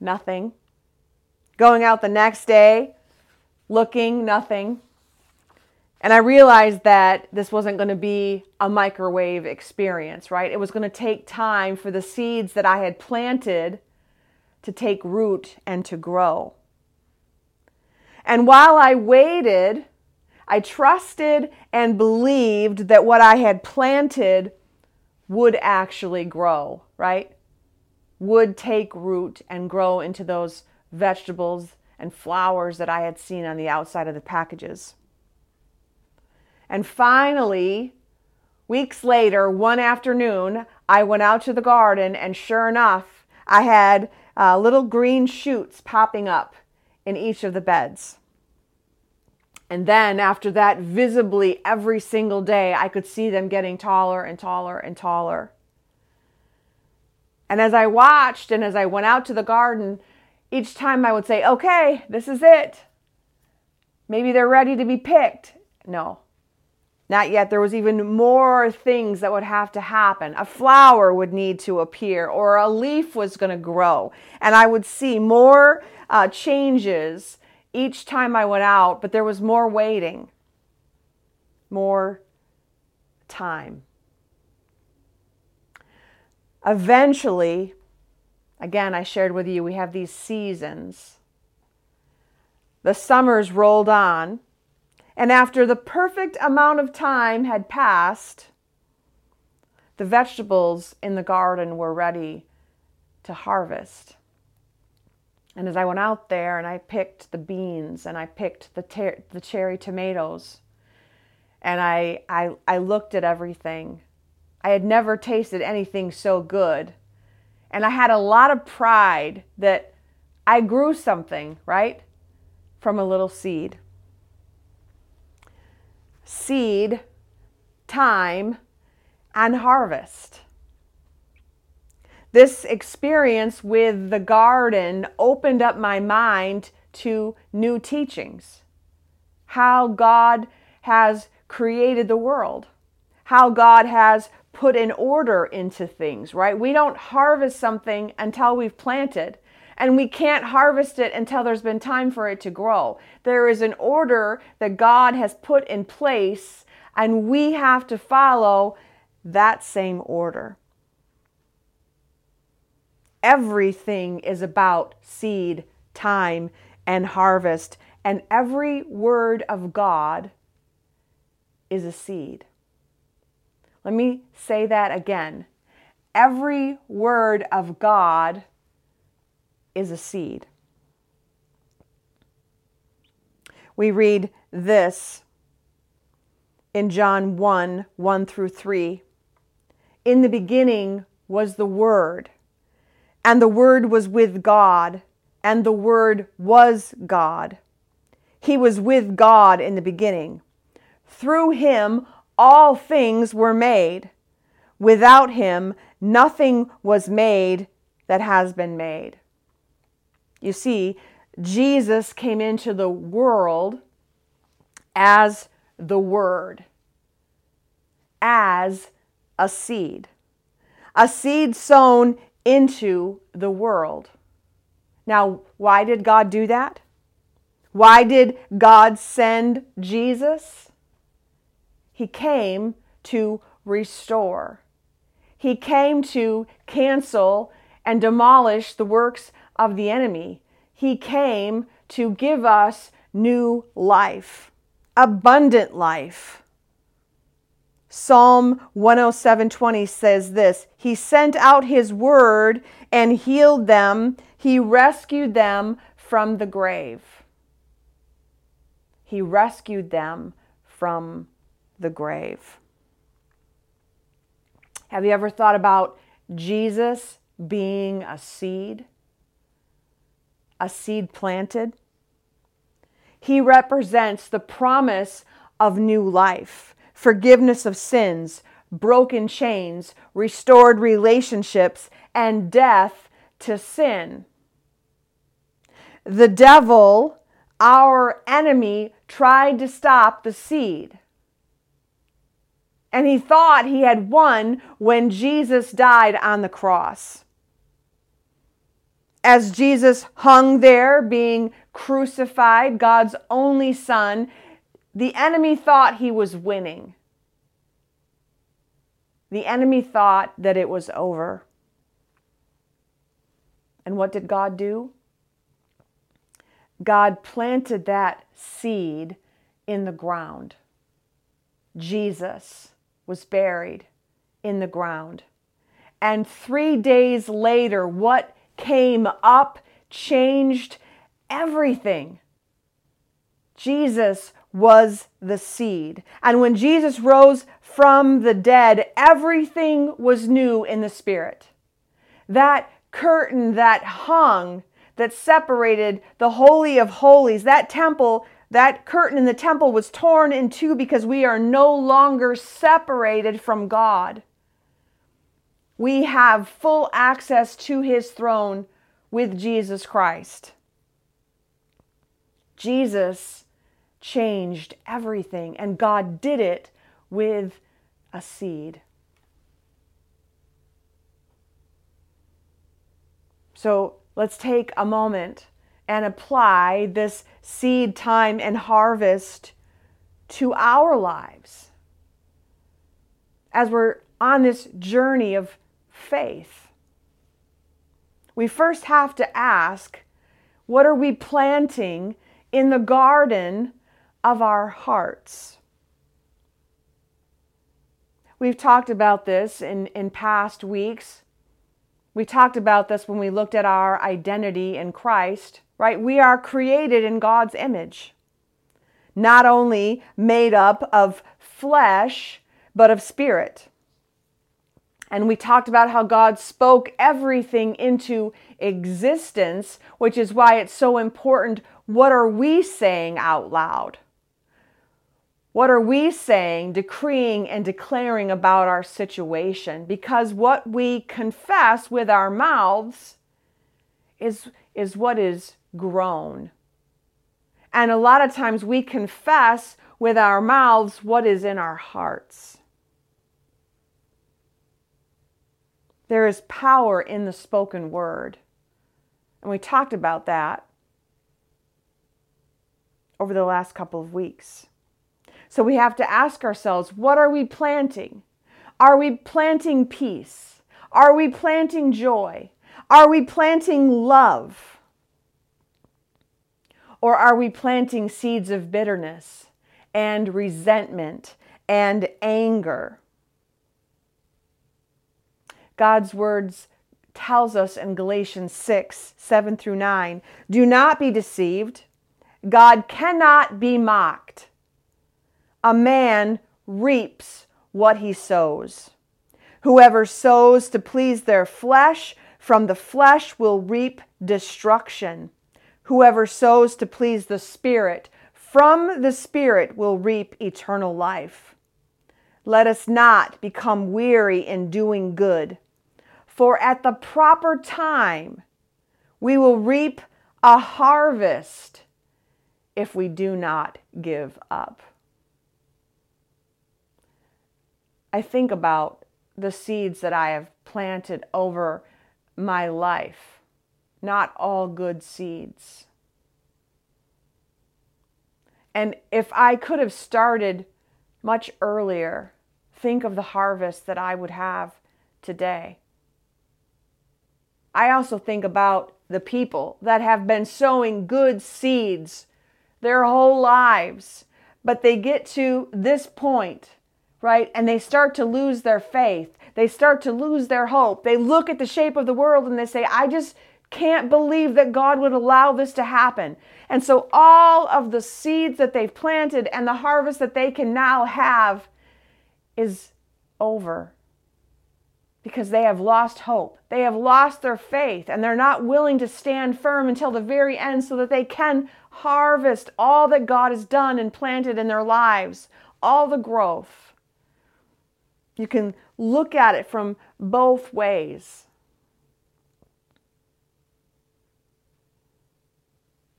Nothing. 0.00 0.52
Going 1.56 1.84
out 1.84 2.02
the 2.02 2.08
next 2.08 2.46
day, 2.46 2.94
looking, 3.68 4.24
nothing. 4.24 4.80
And 6.00 6.12
I 6.12 6.18
realized 6.18 6.84
that 6.84 7.28
this 7.32 7.50
wasn't 7.50 7.78
going 7.78 7.88
to 7.88 7.94
be 7.94 8.44
a 8.60 8.68
microwave 8.68 9.46
experience, 9.46 10.30
right? 10.30 10.52
It 10.52 10.60
was 10.60 10.70
going 10.70 10.82
to 10.82 10.90
take 10.90 11.26
time 11.26 11.76
for 11.76 11.90
the 11.90 12.02
seeds 12.02 12.52
that 12.52 12.66
I 12.66 12.78
had 12.78 12.98
planted 12.98 13.78
to 14.62 14.72
take 14.72 15.02
root 15.04 15.56
and 15.64 15.84
to 15.86 15.96
grow. 15.96 16.54
And 18.24 18.46
while 18.46 18.76
I 18.76 18.94
waited, 18.94 19.84
I 20.48 20.60
trusted 20.60 21.50
and 21.72 21.96
believed 21.96 22.88
that 22.88 23.04
what 23.04 23.20
I 23.20 23.36
had 23.36 23.62
planted 23.62 24.52
would 25.28 25.56
actually 25.60 26.24
grow, 26.24 26.82
right? 26.96 27.32
Would 28.18 28.56
take 28.56 28.94
root 28.94 29.42
and 29.48 29.70
grow 29.70 30.00
into 30.00 30.24
those 30.24 30.64
vegetables, 30.94 31.76
and 31.98 32.12
flowers 32.12 32.78
that 32.78 32.88
I 32.88 33.00
had 33.00 33.18
seen 33.18 33.44
on 33.44 33.56
the 33.56 33.68
outside 33.68 34.08
of 34.08 34.14
the 34.14 34.20
packages. 34.20 34.94
And 36.68 36.86
finally, 36.86 37.94
weeks 38.66 39.04
later, 39.04 39.50
one 39.50 39.78
afternoon, 39.78 40.66
I 40.88 41.02
went 41.04 41.22
out 41.22 41.42
to 41.42 41.52
the 41.52 41.60
garden, 41.60 42.16
and 42.16 42.36
sure 42.36 42.68
enough, 42.68 43.26
I 43.46 43.62
had 43.62 44.10
uh, 44.36 44.58
little 44.58 44.82
green 44.82 45.26
shoots 45.26 45.80
popping 45.80 46.28
up 46.28 46.56
in 47.06 47.16
each 47.16 47.44
of 47.44 47.54
the 47.54 47.60
beds. 47.60 48.18
And 49.70 49.86
then 49.86 50.20
after 50.20 50.50
that, 50.52 50.78
visibly 50.78 51.60
every 51.64 52.00
single 52.00 52.42
day, 52.42 52.74
I 52.74 52.88
could 52.88 53.06
see 53.06 53.30
them 53.30 53.48
getting 53.48 53.78
taller 53.78 54.22
and 54.22 54.38
taller 54.38 54.78
and 54.78 54.96
taller. 54.96 55.52
And 57.48 57.60
as 57.60 57.74
I 57.74 57.86
watched 57.86 58.50
and 58.50 58.64
as 58.64 58.74
I 58.74 58.86
went 58.86 59.06
out 59.06 59.24
to 59.26 59.34
the 59.34 59.42
garden, 59.42 60.00
each 60.50 60.74
time 60.74 61.04
I 61.04 61.12
would 61.12 61.26
say, 61.26 61.44
okay, 61.44 62.04
this 62.08 62.28
is 62.28 62.40
it. 62.42 62.84
Maybe 64.08 64.32
they're 64.32 64.48
ready 64.48 64.76
to 64.76 64.84
be 64.84 64.96
picked. 64.96 65.54
No, 65.86 66.20
not 67.08 67.30
yet. 67.30 67.50
There 67.50 67.60
was 67.60 67.74
even 67.74 68.14
more 68.14 68.70
things 68.70 69.20
that 69.20 69.32
would 69.32 69.42
have 69.42 69.72
to 69.72 69.80
happen. 69.80 70.34
A 70.36 70.44
flower 70.44 71.12
would 71.12 71.32
need 71.32 71.58
to 71.60 71.80
appear, 71.80 72.26
or 72.26 72.56
a 72.56 72.68
leaf 72.68 73.14
was 73.14 73.36
going 73.36 73.50
to 73.50 73.56
grow. 73.56 74.12
And 74.40 74.54
I 74.54 74.66
would 74.66 74.86
see 74.86 75.18
more 75.18 75.82
uh, 76.08 76.28
changes 76.28 77.38
each 77.72 78.04
time 78.04 78.36
I 78.36 78.44
went 78.44 78.62
out, 78.62 79.02
but 79.02 79.12
there 79.12 79.24
was 79.24 79.40
more 79.40 79.68
waiting, 79.68 80.30
more 81.70 82.22
time. 83.28 83.82
Eventually, 86.64 87.74
Again, 88.60 88.94
I 88.94 89.02
shared 89.02 89.32
with 89.32 89.46
you, 89.46 89.62
we 89.62 89.74
have 89.74 89.92
these 89.92 90.12
seasons. 90.12 91.18
The 92.82 92.94
summers 92.94 93.52
rolled 93.52 93.88
on, 93.88 94.40
and 95.16 95.32
after 95.32 95.66
the 95.66 95.76
perfect 95.76 96.36
amount 96.40 96.80
of 96.80 96.92
time 96.92 97.44
had 97.44 97.68
passed, 97.68 98.48
the 99.96 100.04
vegetables 100.04 100.96
in 101.02 101.14
the 101.14 101.22
garden 101.22 101.76
were 101.76 101.94
ready 101.94 102.46
to 103.22 103.32
harvest. 103.32 104.16
And 105.56 105.68
as 105.68 105.76
I 105.76 105.84
went 105.84 106.00
out 106.00 106.28
there 106.28 106.58
and 106.58 106.66
I 106.66 106.78
picked 106.78 107.30
the 107.30 107.38
beans 107.38 108.06
and 108.06 108.18
I 108.18 108.26
picked 108.26 108.74
the, 108.74 108.82
ter- 108.82 109.22
the 109.30 109.40
cherry 109.40 109.78
tomatoes 109.78 110.60
and 111.62 111.80
I, 111.80 112.22
I, 112.28 112.50
I 112.66 112.78
looked 112.78 113.14
at 113.14 113.24
everything, 113.24 114.02
I 114.62 114.70
had 114.70 114.84
never 114.84 115.16
tasted 115.16 115.62
anything 115.62 116.10
so 116.10 116.42
good 116.42 116.94
And 117.74 117.84
I 117.84 117.90
had 117.90 118.12
a 118.12 118.18
lot 118.18 118.52
of 118.52 118.64
pride 118.64 119.42
that 119.58 119.94
I 120.46 120.60
grew 120.60 120.94
something, 120.94 121.56
right? 121.66 122.02
From 122.78 123.00
a 123.00 123.04
little 123.04 123.28
seed. 123.28 123.78
Seed, 126.24 127.00
time, 127.88 128.58
and 129.34 129.56
harvest. 129.56 130.42
This 132.30 132.64
experience 132.64 133.64
with 133.64 134.10
the 134.10 134.20
garden 134.20 135.08
opened 135.18 135.60
up 135.60 135.76
my 135.76 135.98
mind 135.98 136.70
to 136.92 137.34
new 137.52 137.80
teachings. 137.80 138.62
How 139.46 139.88
God 139.88 140.46
has 140.82 141.26
created 141.48 142.06
the 142.06 142.16
world, 142.16 142.68
how 143.24 143.50
God 143.50 143.86
has 143.86 144.28
put 144.54 144.76
an 144.76 144.92
order 144.92 145.44
into 145.44 145.86
things, 145.86 146.32
right? 146.32 146.58
We 146.58 146.72
don't 146.72 146.96
harvest 146.96 147.58
something 147.58 148.12
until 148.18 148.56
we've 148.56 148.76
planted, 148.76 149.38
and 149.76 149.96
we 149.96 150.08
can't 150.08 150.44
harvest 150.44 150.98
it 150.98 151.12
until 151.12 151.44
there's 151.44 151.62
been 151.62 151.80
time 151.80 152.10
for 152.10 152.28
it 152.28 152.40
to 152.42 152.50
grow. 152.50 152.98
There 153.24 153.48
is 153.48 153.60
an 153.60 153.74
order 153.74 154.40
that 154.60 154.76
God 154.76 155.14
has 155.14 155.34
put 155.34 155.66
in 155.68 155.84
place, 155.84 156.64
and 156.96 157.28
we 157.28 157.52
have 157.52 157.86
to 157.88 157.98
follow 157.98 158.76
that 159.24 159.64
same 159.64 160.02
order. 160.04 160.56
Everything 163.22 164.20
is 164.20 164.42
about 164.42 164.94
seed, 165.02 165.64
time, 165.92 166.50
and 166.86 167.06
harvest, 167.06 167.78
and 168.04 168.22
every 168.30 168.82
word 168.82 169.42
of 169.48 169.72
God 169.72 170.30
is 171.70 171.84
a 171.84 171.92
seed. 171.92 172.44
Let 173.84 173.94
me 173.94 174.22
say 174.32 174.66
that 174.66 174.96
again. 174.96 175.46
Every 176.14 176.78
word 176.88 177.44
of 177.52 177.78
God 177.78 178.44
is 179.74 179.90
a 179.90 179.96
seed. 179.96 180.46
We 183.76 183.90
read 183.90 184.30
this 184.52 185.22
in 186.72 186.90
John 186.90 187.36
1 187.36 187.86
1 187.96 188.26
through 188.26 188.48
3. 188.48 189.02
In 190.04 190.22
the 190.22 190.28
beginning 190.28 191.04
was 191.28 191.56
the 191.56 191.66
Word, 191.66 192.30
and 193.24 193.40
the 193.40 193.48
Word 193.48 193.90
was 193.90 194.08
with 194.08 194.42
God, 194.42 195.02
and 195.42 195.64
the 195.64 195.72
Word 195.72 196.26
was 196.38 196.94
God. 197.06 197.58
He 198.40 198.56
was 198.56 198.78
with 198.78 199.16
God 199.16 199.60
in 199.60 199.74
the 199.74 199.82
beginning. 199.82 200.42
Through 201.06 201.50
him, 201.50 202.06
all 202.38 202.74
things 202.74 203.34
were 203.34 203.54
made. 203.54 204.10
Without 204.78 205.32
him, 205.32 205.74
nothing 206.00 206.70
was 206.82 207.08
made 207.08 207.68
that 208.06 208.20
has 208.20 208.52
been 208.52 208.76
made. 208.76 209.18
You 210.40 210.52
see, 210.52 210.96
Jesus 211.40 212.12
came 212.12 212.40
into 212.40 212.74
the 212.74 212.88
world 212.88 213.78
as 214.94 215.48
the 215.78 215.98
Word, 215.98 216.64
as 218.20 218.90
a 219.38 219.48
seed, 219.48 220.08
a 220.94 221.08
seed 221.08 221.56
sown 221.56 222.16
into 222.44 223.20
the 223.32 223.50
world. 223.50 224.10
Now, 225.06 225.40
why 225.56 225.84
did 225.84 226.04
God 226.04 226.30
do 226.30 226.46
that? 226.46 226.80
Why 227.72 228.04
did 228.04 228.38
God 228.56 228.98
send 228.98 229.64
Jesus? 229.80 230.70
He 231.94 232.08
came 232.08 232.74
to 233.04 233.40
restore. 233.64 234.60
He 235.38 235.54
came 235.54 236.02
to 236.02 236.46
cancel 236.66 237.52
and 237.86 238.00
demolish 238.00 238.74
the 238.74 238.84
works 238.84 239.30
of 239.56 239.76
the 239.76 239.88
enemy. 239.88 240.42
He 240.72 240.96
came 240.96 241.66
to 241.90 242.10
give 242.10 242.44
us 242.44 242.90
new 243.12 243.64
life, 243.76 244.50
abundant 244.96 245.76
life. 245.76 246.42
Psalm 247.88 248.60
107:20 248.74 249.88
says 249.88 250.32
this, 250.32 250.66
he 250.76 250.96
sent 250.96 251.36
out 251.36 251.64
his 251.64 251.92
word 251.92 252.64
and 252.90 253.12
healed 253.12 253.68
them. 253.68 254.16
He 254.36 254.58
rescued 254.58 255.32
them 255.34 255.78
from 255.96 256.38
the 256.38 256.46
grave. 256.46 257.22
He 259.04 259.22
rescued 259.22 259.90
them 259.90 260.34
from 260.64 261.28
the 261.78 261.90
grave. 261.90 262.58
Have 264.88 265.04
you 265.04 265.10
ever 265.10 265.30
thought 265.30 265.54
about 265.54 265.98
Jesus 266.34 267.18
being 267.48 268.02
a 268.02 268.16
seed? 268.16 268.84
A 270.60 270.68
seed 270.68 271.12
planted? 271.12 271.72
He 273.18 273.40
represents 273.40 274.28
the 274.28 274.38
promise 274.38 275.24
of 275.58 275.78
new 275.78 276.08
life, 276.08 276.74
forgiveness 276.92 277.66
of 277.66 277.76
sins, 277.76 278.42
broken 278.70 279.26
chains, 279.28 279.94
restored 280.14 280.78
relationships, 280.78 281.90
and 282.14 282.50
death 282.50 283.08
to 283.40 283.58
sin. 283.58 284.26
The 286.04 286.28
devil, 286.28 287.18
our 287.58 288.22
enemy, 288.26 288.94
tried 289.08 289.58
to 289.58 289.68
stop 289.68 290.22
the 290.22 290.32
seed. 290.32 290.98
And 292.94 293.08
he 293.08 293.18
thought 293.18 293.66
he 293.66 293.80
had 293.80 294.08
won 294.08 294.62
when 294.78 295.10
Jesus 295.10 295.72
died 295.72 296.14
on 296.14 296.42
the 296.42 296.48
cross. 296.48 297.24
As 299.24 299.50
Jesus 299.50 300.06
hung 300.14 300.60
there 300.60 301.02
being 301.02 301.52
crucified, 301.72 302.78
God's 302.78 303.16
only 303.28 303.72
son, 303.72 304.30
the 304.94 305.12
enemy 305.16 305.56
thought 305.56 305.96
he 305.96 306.12
was 306.12 306.36
winning. 306.36 306.94
The 309.28 309.44
enemy 309.44 309.82
thought 309.82 310.32
that 310.38 310.56
it 310.56 310.68
was 310.68 310.88
over. 310.94 311.44
And 313.84 313.96
what 313.96 314.12
did 314.12 314.28
God 314.28 314.56
do? 314.56 314.92
God 316.80 317.24
planted 317.24 317.86
that 317.86 318.24
seed 318.36 319.16
in 319.66 319.84
the 319.84 319.90
ground. 319.90 320.54
Jesus 321.76 322.68
was 323.06 323.24
buried 323.24 323.86
in 324.42 324.60
the 324.60 324.66
ground. 324.66 325.22
And 326.00 326.26
three 326.26 326.76
days 326.76 327.28
later, 327.28 327.88
what 327.88 328.36
came 328.56 329.08
up 329.22 329.58
changed 329.90 330.78
everything. 331.30 332.20
Jesus 333.56 334.32
was 334.52 335.08
the 335.20 335.38
seed. 335.38 336.02
And 336.22 336.40
when 336.40 336.54
Jesus 336.54 337.00
rose 337.00 337.46
from 337.60 338.22
the 338.22 338.34
dead, 338.34 338.86
everything 338.96 339.94
was 339.98 340.28
new 340.28 340.64
in 340.64 340.80
the 340.80 340.88
spirit. 340.88 341.48
That 342.28 342.70
curtain 342.90 343.54
that 343.54 343.82
hung, 343.82 344.62
that 344.96 345.12
separated 345.12 346.00
the 346.18 346.30
Holy 346.30 346.78
of 346.78 346.88
Holies, 346.90 347.42
that 347.44 347.68
temple 347.68 348.26
that 348.54 348.86
curtain 348.86 349.18
in 349.18 349.24
the 349.24 349.34
temple 349.34 349.72
was 349.72 349.90
torn 349.90 350.32
in 350.32 350.48
two 350.48 350.76
because 350.76 351.04
we 351.04 351.24
are 351.24 351.40
no 351.40 351.74
longer 351.74 352.36
separated 352.36 353.40
from 353.40 353.66
God. 353.66 354.22
We 355.76 356.04
have 356.04 356.48
full 356.48 356.88
access 356.92 357.56
to 357.56 357.80
his 357.80 358.12
throne 358.12 358.66
with 359.10 359.36
Jesus 359.36 359.86
Christ. 359.86 360.52
Jesus 362.56 363.44
changed 364.00 364.76
everything, 364.86 365.56
and 365.56 365.76
God 365.76 366.20
did 366.20 366.38
it 366.38 366.70
with 367.10 367.58
a 368.12 368.22
seed. 368.22 368.82
So 373.56 373.96
let's 374.14 374.36
take 374.36 374.70
a 374.76 374.84
moment 374.84 375.46
and 375.86 376.04
apply 376.04 376.86
this 376.86 377.24
seed 377.42 377.94
time 377.94 378.40
and 378.40 378.56
harvest 378.56 379.52
to 380.28 380.52
our 380.54 380.96
lives 380.96 381.70
as 383.52 383.70
we're 383.70 383.96
on 384.20 384.42
this 384.42 384.68
journey 384.78 385.34
of 385.34 385.56
faith. 385.90 386.68
We 388.34 388.46
first 388.48 388.84
have 388.86 389.14
to 389.16 389.36
ask 389.36 390.00
what 390.66 390.86
are 390.86 390.94
we 390.94 391.12
planting 391.12 392.16
in 392.50 392.70
the 392.70 392.78
garden 392.78 393.74
of 394.24 394.40
our 394.40 394.68
hearts? 394.68 395.58
We've 398.38 398.56
talked 398.56 398.90
about 398.90 399.26
this 399.26 399.60
in, 399.62 399.86
in 399.88 400.10
past 400.10 400.64
weeks. 400.64 401.22
We 402.14 402.24
talked 402.24 402.56
about 402.56 402.88
this 402.88 403.06
when 403.06 403.18
we 403.18 403.30
looked 403.30 403.54
at 403.54 403.64
our 403.64 404.00
identity 404.02 404.76
in 404.76 404.92
Christ 404.92 405.60
right? 405.78 406.00
We 406.00 406.18
are 406.20 406.38
created 406.38 407.04
in 407.04 407.18
God's 407.18 407.54
image, 407.54 408.14
not 409.14 409.46
only 409.46 410.02
made 410.16 410.54
up 410.54 410.88
of 410.92 411.22
flesh, 411.38 412.40
but 412.74 412.90
of 412.90 413.02
spirit. 413.02 413.68
And 415.10 415.28
we 415.28 415.36
talked 415.36 415.68
about 415.68 415.90
how 415.90 416.02
God 416.02 416.38
spoke 416.38 416.92
everything 416.98 417.74
into 417.76 418.32
existence, 418.58 419.78
which 419.98 420.18
is 420.18 420.32
why 420.32 420.58
it's 420.58 420.72
so 420.72 420.98
important. 420.98 421.60
What 421.86 422.10
are 422.10 422.28
we 422.28 422.62
saying 422.62 423.18
out 423.18 423.52
loud? 423.52 423.98
What 425.52 425.70
are 425.70 425.80
we 425.80 426.10
saying, 426.10 426.72
decreeing, 426.72 427.48
and 427.48 427.64
declaring 427.64 428.28
about 428.28 428.66
our 428.66 428.82
situation? 428.82 429.84
Because 429.84 430.34
what 430.34 430.68
we 430.68 431.02
confess 431.02 431.92
with 431.92 432.10
our 432.10 432.28
mouths 432.28 433.18
is, 434.18 434.48
is 434.74 434.96
what 434.96 435.16
is 435.16 435.54
grown. 435.76 436.50
And 437.72 437.90
a 437.90 437.96
lot 437.96 438.22
of 438.22 438.34
times 438.34 438.64
we 438.64 438.82
confess 438.82 439.76
with 439.98 440.16
our 440.16 440.40
mouths 440.40 441.02
what 441.02 441.26
is 441.26 441.44
in 441.44 441.58
our 441.58 441.76
hearts. 441.76 442.58
There 446.08 446.26
is 446.26 446.42
power 446.42 447.00
in 447.00 447.24
the 447.24 447.32
spoken 447.32 447.90
word. 447.90 448.38
And 449.42 449.50
we 449.50 449.58
talked 449.58 449.92
about 449.92 450.26
that 450.26 450.64
over 453.18 453.34
the 453.34 453.44
last 453.44 453.74
couple 453.74 454.00
of 454.00 454.14
weeks. 454.14 454.66
So 455.48 455.62
we 455.62 455.76
have 455.76 455.96
to 455.96 456.10
ask 456.10 456.44
ourselves 456.44 456.92
what 456.92 457.18
are 457.18 457.30
we 457.30 457.44
planting? 457.44 458.22
Are 458.78 458.96
we 458.96 459.12
planting 459.16 459.86
peace? 459.86 460.62
Are 460.92 461.14
we 461.14 461.28
planting 461.28 461.92
joy? 461.92 462.50
Are 462.90 463.08
we 463.08 463.22
planting 463.22 463.90
love? 463.90 464.73
Or 467.04 467.16
are 467.16 467.36
we 467.36 467.50
planting 467.50 468.08
seeds 468.08 468.48
of 468.48 468.70
bitterness 468.70 469.48
and 469.92 470.34
resentment 470.34 471.36
and 471.68 472.08
anger? 472.22 472.98
God's 475.76 476.14
words 476.14 476.66
tells 477.12 477.56
us 477.56 477.76
in 477.76 477.94
Galatians 477.94 478.52
6, 478.52 479.12
7 479.18 479.54
through 479.58 479.76
9, 479.76 480.22
do 480.48 480.64
not 480.64 480.98
be 480.98 481.10
deceived. 481.10 481.82
God 482.48 482.88
cannot 482.88 483.60
be 483.60 483.76
mocked 483.76 484.48
a 485.62 485.74
man 485.74 486.38
reaps 486.66 487.46
what 487.72 487.98
he 487.98 488.14
sows. 488.14 488.92
Whoever 489.60 490.06
sows 490.06 490.70
to 490.70 490.78
please 490.78 491.24
their 491.24 491.44
flesh, 491.44 492.16
from 492.38 492.66
the 492.66 492.74
flesh 492.74 493.38
will 493.38 493.60
reap 493.60 494.00
destruction. 494.24 495.28
Whoever 495.84 496.26
sows 496.26 496.76
to 496.76 496.86
please 496.86 497.26
the 497.26 497.38
Spirit, 497.38 498.08
from 498.32 499.02
the 499.02 499.12
Spirit 499.12 499.76
will 499.76 499.98
reap 499.98 500.34
eternal 500.40 500.94
life. 500.94 501.54
Let 502.44 502.66
us 502.66 502.86
not 502.86 503.40
become 503.40 503.92
weary 503.92 504.40
in 504.40 504.70
doing 504.70 505.14
good, 505.14 505.58
for 506.26 506.60
at 506.62 506.82
the 506.82 506.92
proper 506.92 507.56
time 507.56 508.42
we 509.20 509.36
will 509.36 509.58
reap 509.58 510.00
a 510.42 510.58
harvest 510.58 511.82
if 512.76 512.94
we 512.94 513.08
do 513.08 513.34
not 513.36 513.78
give 514.00 514.38
up. 514.50 514.82
I 518.12 518.22
think 518.22 518.50
about 518.50 519.04
the 519.36 519.50
seeds 519.50 520.00
that 520.00 520.12
I 520.12 520.30
have 520.30 520.50
planted 520.64 521.24
over 521.34 521.82
my 522.36 522.68
life, 522.68 523.33
not 524.04 524.32
all 524.36 524.68
good 524.68 525.02
seeds. 525.02 525.86
And 528.74 528.94
if 529.10 529.32
I 529.32 529.56
could 529.56 529.78
have 529.78 529.92
started 529.92 530.66
much 531.22 531.50
earlier, 531.60 532.32
think 532.72 533.02
of 533.04 533.16
the 533.16 533.22
harvest 533.22 533.86
that 533.86 533.98
I 533.98 534.14
would 534.14 534.30
have 534.30 534.72
today. 535.22 535.78
I 537.74 537.90
also 537.90 538.18
think 538.18 538.44
about 538.44 538.92
the 539.08 539.20
people 539.20 539.78
that 539.80 540.00
have 540.00 540.26
been 540.26 540.44
sowing 540.44 541.06
good 541.06 541.40
seeds 541.42 542.26
their 542.80 543.04
whole 543.04 543.40
lives, 543.40 544.26
but 544.64 544.82
they 544.82 544.96
get 544.96 545.24
to 545.26 545.68
this 545.72 546.06
point 546.06 546.70
right? 547.24 547.50
And 547.54 547.66
they 547.66 547.78
start 547.78 548.14
to 548.16 548.26
lose 548.26 548.62
their 548.62 548.78
faith. 548.78 549.38
They 549.54 549.66
start 549.66 550.02
to 550.02 550.12
lose 550.12 550.48
their 550.48 550.66
hope. 550.66 551.04
They 551.04 551.16
look 551.16 551.48
at 551.48 551.58
the 551.58 551.64
shape 551.64 551.96
of 551.96 552.04
the 552.04 552.12
world 552.12 552.44
and 552.46 552.58
they 552.58 552.66
say, 552.66 552.84
I 552.84 553.06
just 553.06 553.34
can't 553.74 554.08
believe 554.08 554.54
that 554.54 554.70
God 554.70 555.00
would 555.00 555.12
allow 555.12 555.52
this 555.52 555.72
to 555.72 555.84
happen. 555.84 556.36
And 556.70 556.82
so 556.82 557.08
all 557.12 557.66
of 557.66 557.90
the 557.90 558.00
seeds 558.00 558.56
that 558.58 558.72
they've 558.72 558.94
planted 558.94 559.48
and 559.52 559.66
the 559.66 559.74
harvest 559.74 560.20
that 560.20 560.32
they 560.32 560.52
can 560.52 560.72
now 560.72 561.04
have 561.04 561.68
is 562.56 562.92
over 563.40 563.92
because 565.24 565.50
they 565.50 565.62
have 565.62 565.80
lost 565.80 566.20
hope. 566.20 566.58
They 566.68 566.82
have 566.82 566.94
lost 566.94 567.42
their 567.42 567.56
faith 567.56 568.08
and 568.08 568.22
they're 568.22 568.36
not 568.36 568.64
willing 568.64 568.96
to 568.98 569.08
stand 569.08 569.58
firm 569.58 569.88
until 569.88 570.12
the 570.12 570.20
very 570.20 570.56
end 570.56 570.84
so 570.84 570.96
that 570.96 571.10
they 571.10 571.24
can 571.24 571.68
harvest 571.90 572.70
all 572.78 573.08
that 573.08 573.26
God 573.26 573.50
has 573.50 573.64
done 573.64 573.98
and 573.98 574.12
planted 574.12 574.56
in 574.56 574.68
their 574.68 574.84
lives, 574.84 575.48
all 575.82 576.06
the 576.06 576.16
growth. 576.16 576.92
You 578.36 578.46
can 578.46 578.74
look 578.96 579.34
at 579.34 579.56
it 579.56 579.66
from 579.66 579.96
both 580.20 580.72
ways. 580.72 581.46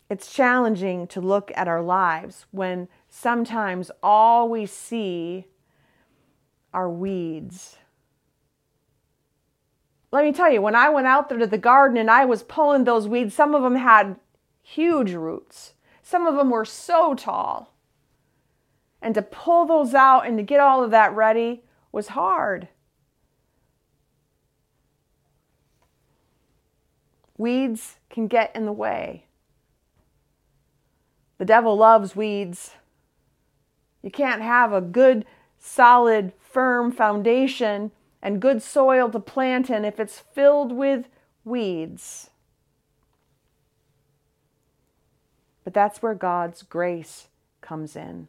It's 0.10 0.32
challenging 0.32 1.08
to 1.08 1.22
look 1.22 1.52
at 1.56 1.68
our 1.68 1.82
lives 1.82 2.46
when 2.52 2.88
sometimes 3.10 3.89
all 4.04 4.48
we 4.50 4.65
see 4.65 5.48
are 6.74 6.89
weeds. 6.89 7.78
Let 10.12 10.24
me 10.24 10.32
tell 10.32 10.52
you, 10.52 10.62
when 10.62 10.76
I 10.76 10.89
went 10.89 11.08
out 11.08 11.28
there 11.28 11.39
to 11.39 11.48
the 11.48 11.58
garden 11.58 11.98
and 11.98 12.10
I 12.10 12.26
was 12.26 12.44
pulling 12.44 12.84
those 12.84 13.08
weeds, 13.08 13.34
some 13.34 13.56
of 13.56 13.63
them 13.63 13.76
had 13.76 14.18
huge 14.62 15.12
roots. 15.13 15.74
Some 16.04 16.28
of 16.28 16.36
them 16.36 16.52
were 16.52 16.65
so 16.65 17.15
tall. 17.15 17.74
And 19.02 19.15
to 19.15 19.22
pull 19.22 19.65
those 19.65 19.94
out 19.94 20.28
and 20.28 20.38
to 20.38 20.44
get 20.44 20.60
all 20.60 20.84
of 20.84 20.91
that 20.91 21.15
ready, 21.15 21.63
was 21.91 22.10
hard. 22.10 22.68
Weeds 27.38 27.98
can 28.10 28.28
get 28.28 28.56
in 28.56 28.65
the 28.65 28.72
way. 28.72 29.26
The 31.38 31.45
devil 31.45 31.76
loves 31.76 32.15
weeds. 32.15 32.71
You 34.02 34.12
can't 34.12 34.41
have 34.41 34.71
a 34.71 34.82
good, 34.82 35.26
solid, 35.60 36.34
firm 36.39 36.91
foundation 36.91 37.91
and 38.21 38.41
good 38.41 38.62
soil 38.62 39.10
to 39.10 39.19
plant 39.19 39.69
in 39.69 39.84
if 39.86 40.00
it's 40.00 40.19
filled 40.19 40.71
with 40.71 41.08
weeds. 41.43 42.30
But 45.63 45.74
that's 45.74 46.02
where 46.02 46.13
God's 46.13 46.62
grace 46.62 47.28
comes 47.62 47.95
in 47.95 48.28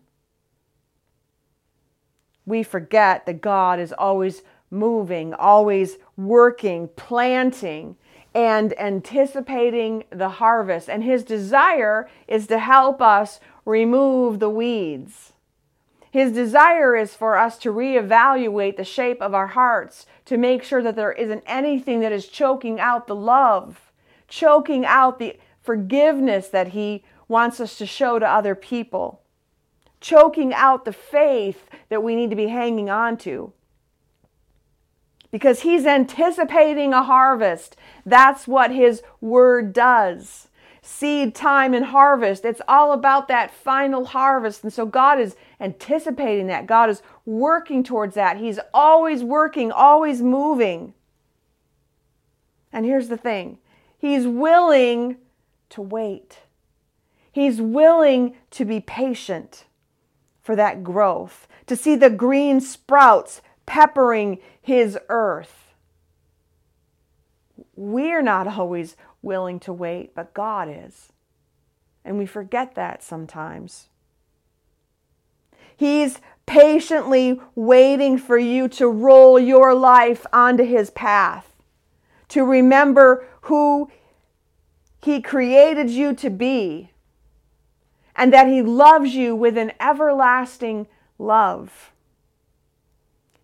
we 2.47 2.63
forget 2.63 3.27
that 3.27 3.41
God 3.41 3.81
is 3.81 3.93
always 3.93 4.43
moving, 4.71 5.35
always 5.35 5.99
working, 6.17 6.89
planting, 6.97 7.97
and 8.37 8.79
anticipating 8.79 10.05
the 10.11 10.29
harvest. 10.29 10.91
And 10.91 11.03
His 11.03 11.25
desire 11.25 12.07
is 12.29 12.47
to 12.49 12.59
help 12.59 13.01
us 13.01 13.41
remove 13.65 14.41
the 14.41 14.51
weeds. 14.51 15.33
His 16.11 16.33
desire 16.33 16.95
is 16.95 17.15
for 17.15 17.39
us 17.39 17.57
to 17.59 17.73
reevaluate 17.73 18.77
the 18.77 18.85
shape 18.85 19.23
of 19.23 19.33
our 19.33 19.47
hearts 19.49 20.05
to 20.27 20.37
make 20.37 20.63
sure 20.63 20.83
that 20.83 20.97
there 20.97 21.13
isn't 21.13 21.45
anything 21.47 22.01
that 22.01 22.13
is 22.13 22.29
choking 22.29 22.79
out 22.79 23.07
the 23.07 23.15
love, 23.15 23.91
choking 24.29 24.85
out 24.85 25.19
the 25.19 25.39
forgiveness 25.63 26.49
that 26.49 26.69
He 26.69 27.05
wants 27.29 27.59
us 27.59 27.79
to 27.79 27.87
show 27.87 28.19
to 28.19 28.29
other 28.29 28.55
people 28.55 29.23
choking 29.99 30.55
out 30.55 30.85
the 30.85 30.93
faith 30.93 31.69
that 31.89 32.03
we 32.03 32.15
need 32.15 32.31
to 32.31 32.37
be 32.37 32.47
hanging 32.47 32.91
on 32.91 33.17
to. 33.17 33.53
Because 35.37 35.61
he's 35.61 35.85
anticipating 35.85 36.95
a 36.95 37.03
harvest. 37.03 37.77
That's 38.07 38.49
what 38.49 38.71
his 38.71 39.03
word 39.21 39.75
does. 39.75 40.49
Seed 40.81 41.35
time 41.35 41.75
and 41.75 41.85
harvest. 41.85 42.47
It's 42.47 42.63
all 42.67 42.93
about 42.93 43.29
that 43.29 43.51
final 43.51 44.07
harvest. 44.07 44.63
And 44.63 44.73
so 44.73 44.87
God 44.87 45.21
is 45.21 45.37
anticipating 45.61 46.47
that. 46.47 46.67
God 46.67 46.89
is 46.89 47.03
working 47.27 47.85
towards 47.85 48.15
that. 48.15 48.39
He's 48.39 48.59
always 48.73 49.23
working, 49.23 49.71
always 49.71 50.23
moving. 50.23 50.95
And 52.73 52.87
here's 52.87 53.09
the 53.09 53.19
thing 53.19 53.59
He's 53.99 54.27
willing 54.27 55.19
to 55.69 55.83
wait, 55.83 56.39
He's 57.31 57.61
willing 57.61 58.37
to 58.53 58.65
be 58.65 58.81
patient 58.81 59.67
for 60.41 60.57
that 60.57 60.83
growth, 60.83 61.47
to 61.67 61.77
see 61.77 61.95
the 61.95 62.09
green 62.09 62.59
sprouts 62.63 63.43
peppering 63.67 64.39
his 64.63 64.99
earth. 65.09 65.75
We're 67.75 68.23
not 68.23 68.47
always 68.47 68.97
willing 69.23 69.61
to 69.61 69.73
wait, 69.73 70.15
but 70.15 70.33
God 70.33 70.69
is. 70.71 71.13
And 72.05 72.17
we 72.17 72.27
forget 72.27 72.75
that 72.77 73.03
sometimes. 73.03 73.89
He's 75.77 76.21
patiently 76.47 77.41
waiting 77.55 78.17
for 78.17 78.39
you 78.39 78.69
to 78.69 78.89
roll 78.89 79.39
your 79.39 79.75
life 79.75 80.25
onto 80.33 80.65
His 80.65 80.91
path, 80.91 81.53
to 82.29 82.45
remember 82.45 83.27
who 83.43 83.91
He 85.03 85.21
created 85.21 85.91
you 85.91 86.15
to 86.15 86.31
be, 86.31 86.93
and 88.15 88.33
that 88.33 88.47
He 88.47 88.63
loves 88.63 89.15
you 89.15 89.37
with 89.37 89.59
an 89.59 89.73
everlasting 89.79 90.87
love. 91.19 91.93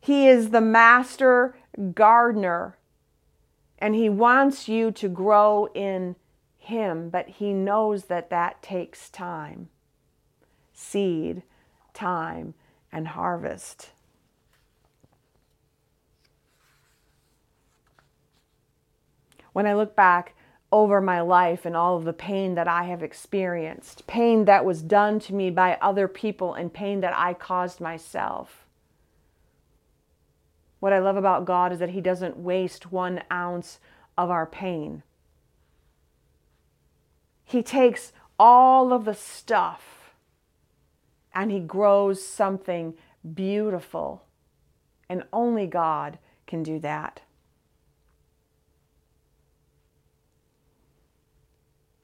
He 0.05 0.27
is 0.27 0.51
the 0.51 0.61
master 0.61 1.55
gardener, 1.95 2.77
and 3.79 3.95
He 3.95 4.09
wants 4.09 4.69
you 4.69 4.91
to 4.91 5.09
grow 5.09 5.69
in 5.75 6.17
Him, 6.59 7.09
but 7.09 7.29
He 7.29 7.53
knows 7.53 8.07
that 8.07 8.29
that 8.31 8.61
takes 8.63 9.09
time. 9.09 9.69
Seed, 10.75 11.45
time, 11.95 12.55
and 12.91 13.07
harvest. 13.07 13.91
When 19.53 19.69
I 19.69 19.75
look 19.75 19.95
back 19.95 20.35
over 20.73 21.01
my 21.01 21.21
life 21.21 21.65
and 21.65 21.77
all 21.77 21.97
of 21.97 22.03
the 22.03 22.13
pain 22.13 22.57
that 22.57 22.67
I 22.67 22.85
have 22.85 23.05
experienced, 23.05 24.09
pain 24.09 24.47
that 24.47 24.65
was 24.65 24.83
done 24.83 25.21
to 25.21 25.35
me 25.35 25.51
by 25.51 25.79
other 25.81 26.09
people, 26.09 26.55
and 26.55 26.75
pain 26.75 27.03
that 27.03 27.17
I 27.17 27.35
caused 27.35 27.81
myself. 27.81 28.62
What 30.83 30.93
I 30.93 30.99
love 30.99 31.17
about 31.17 31.45
God 31.45 31.73
is 31.73 31.79
that 31.79 31.91
He 31.91 32.01
doesn't 32.01 32.37
waste 32.37 32.91
one 32.91 33.23
ounce 33.31 33.79
of 34.19 34.31
our 34.31 34.47
pain. 34.47 35.05
He 37.45 37.63
takes 37.63 38.13
all 38.37 38.93
of 38.93 39.05
the 39.05 39.15
stuff 39.15 40.17
and 41.33 41.53
He 41.53 41.61
grows 41.61 42.27
something 42.27 42.95
beautiful. 43.33 44.25
And 45.09 45.23
only 45.33 45.69
God 45.69 46.19
can 46.49 46.65
do 46.65 46.81
that. 46.81 47.21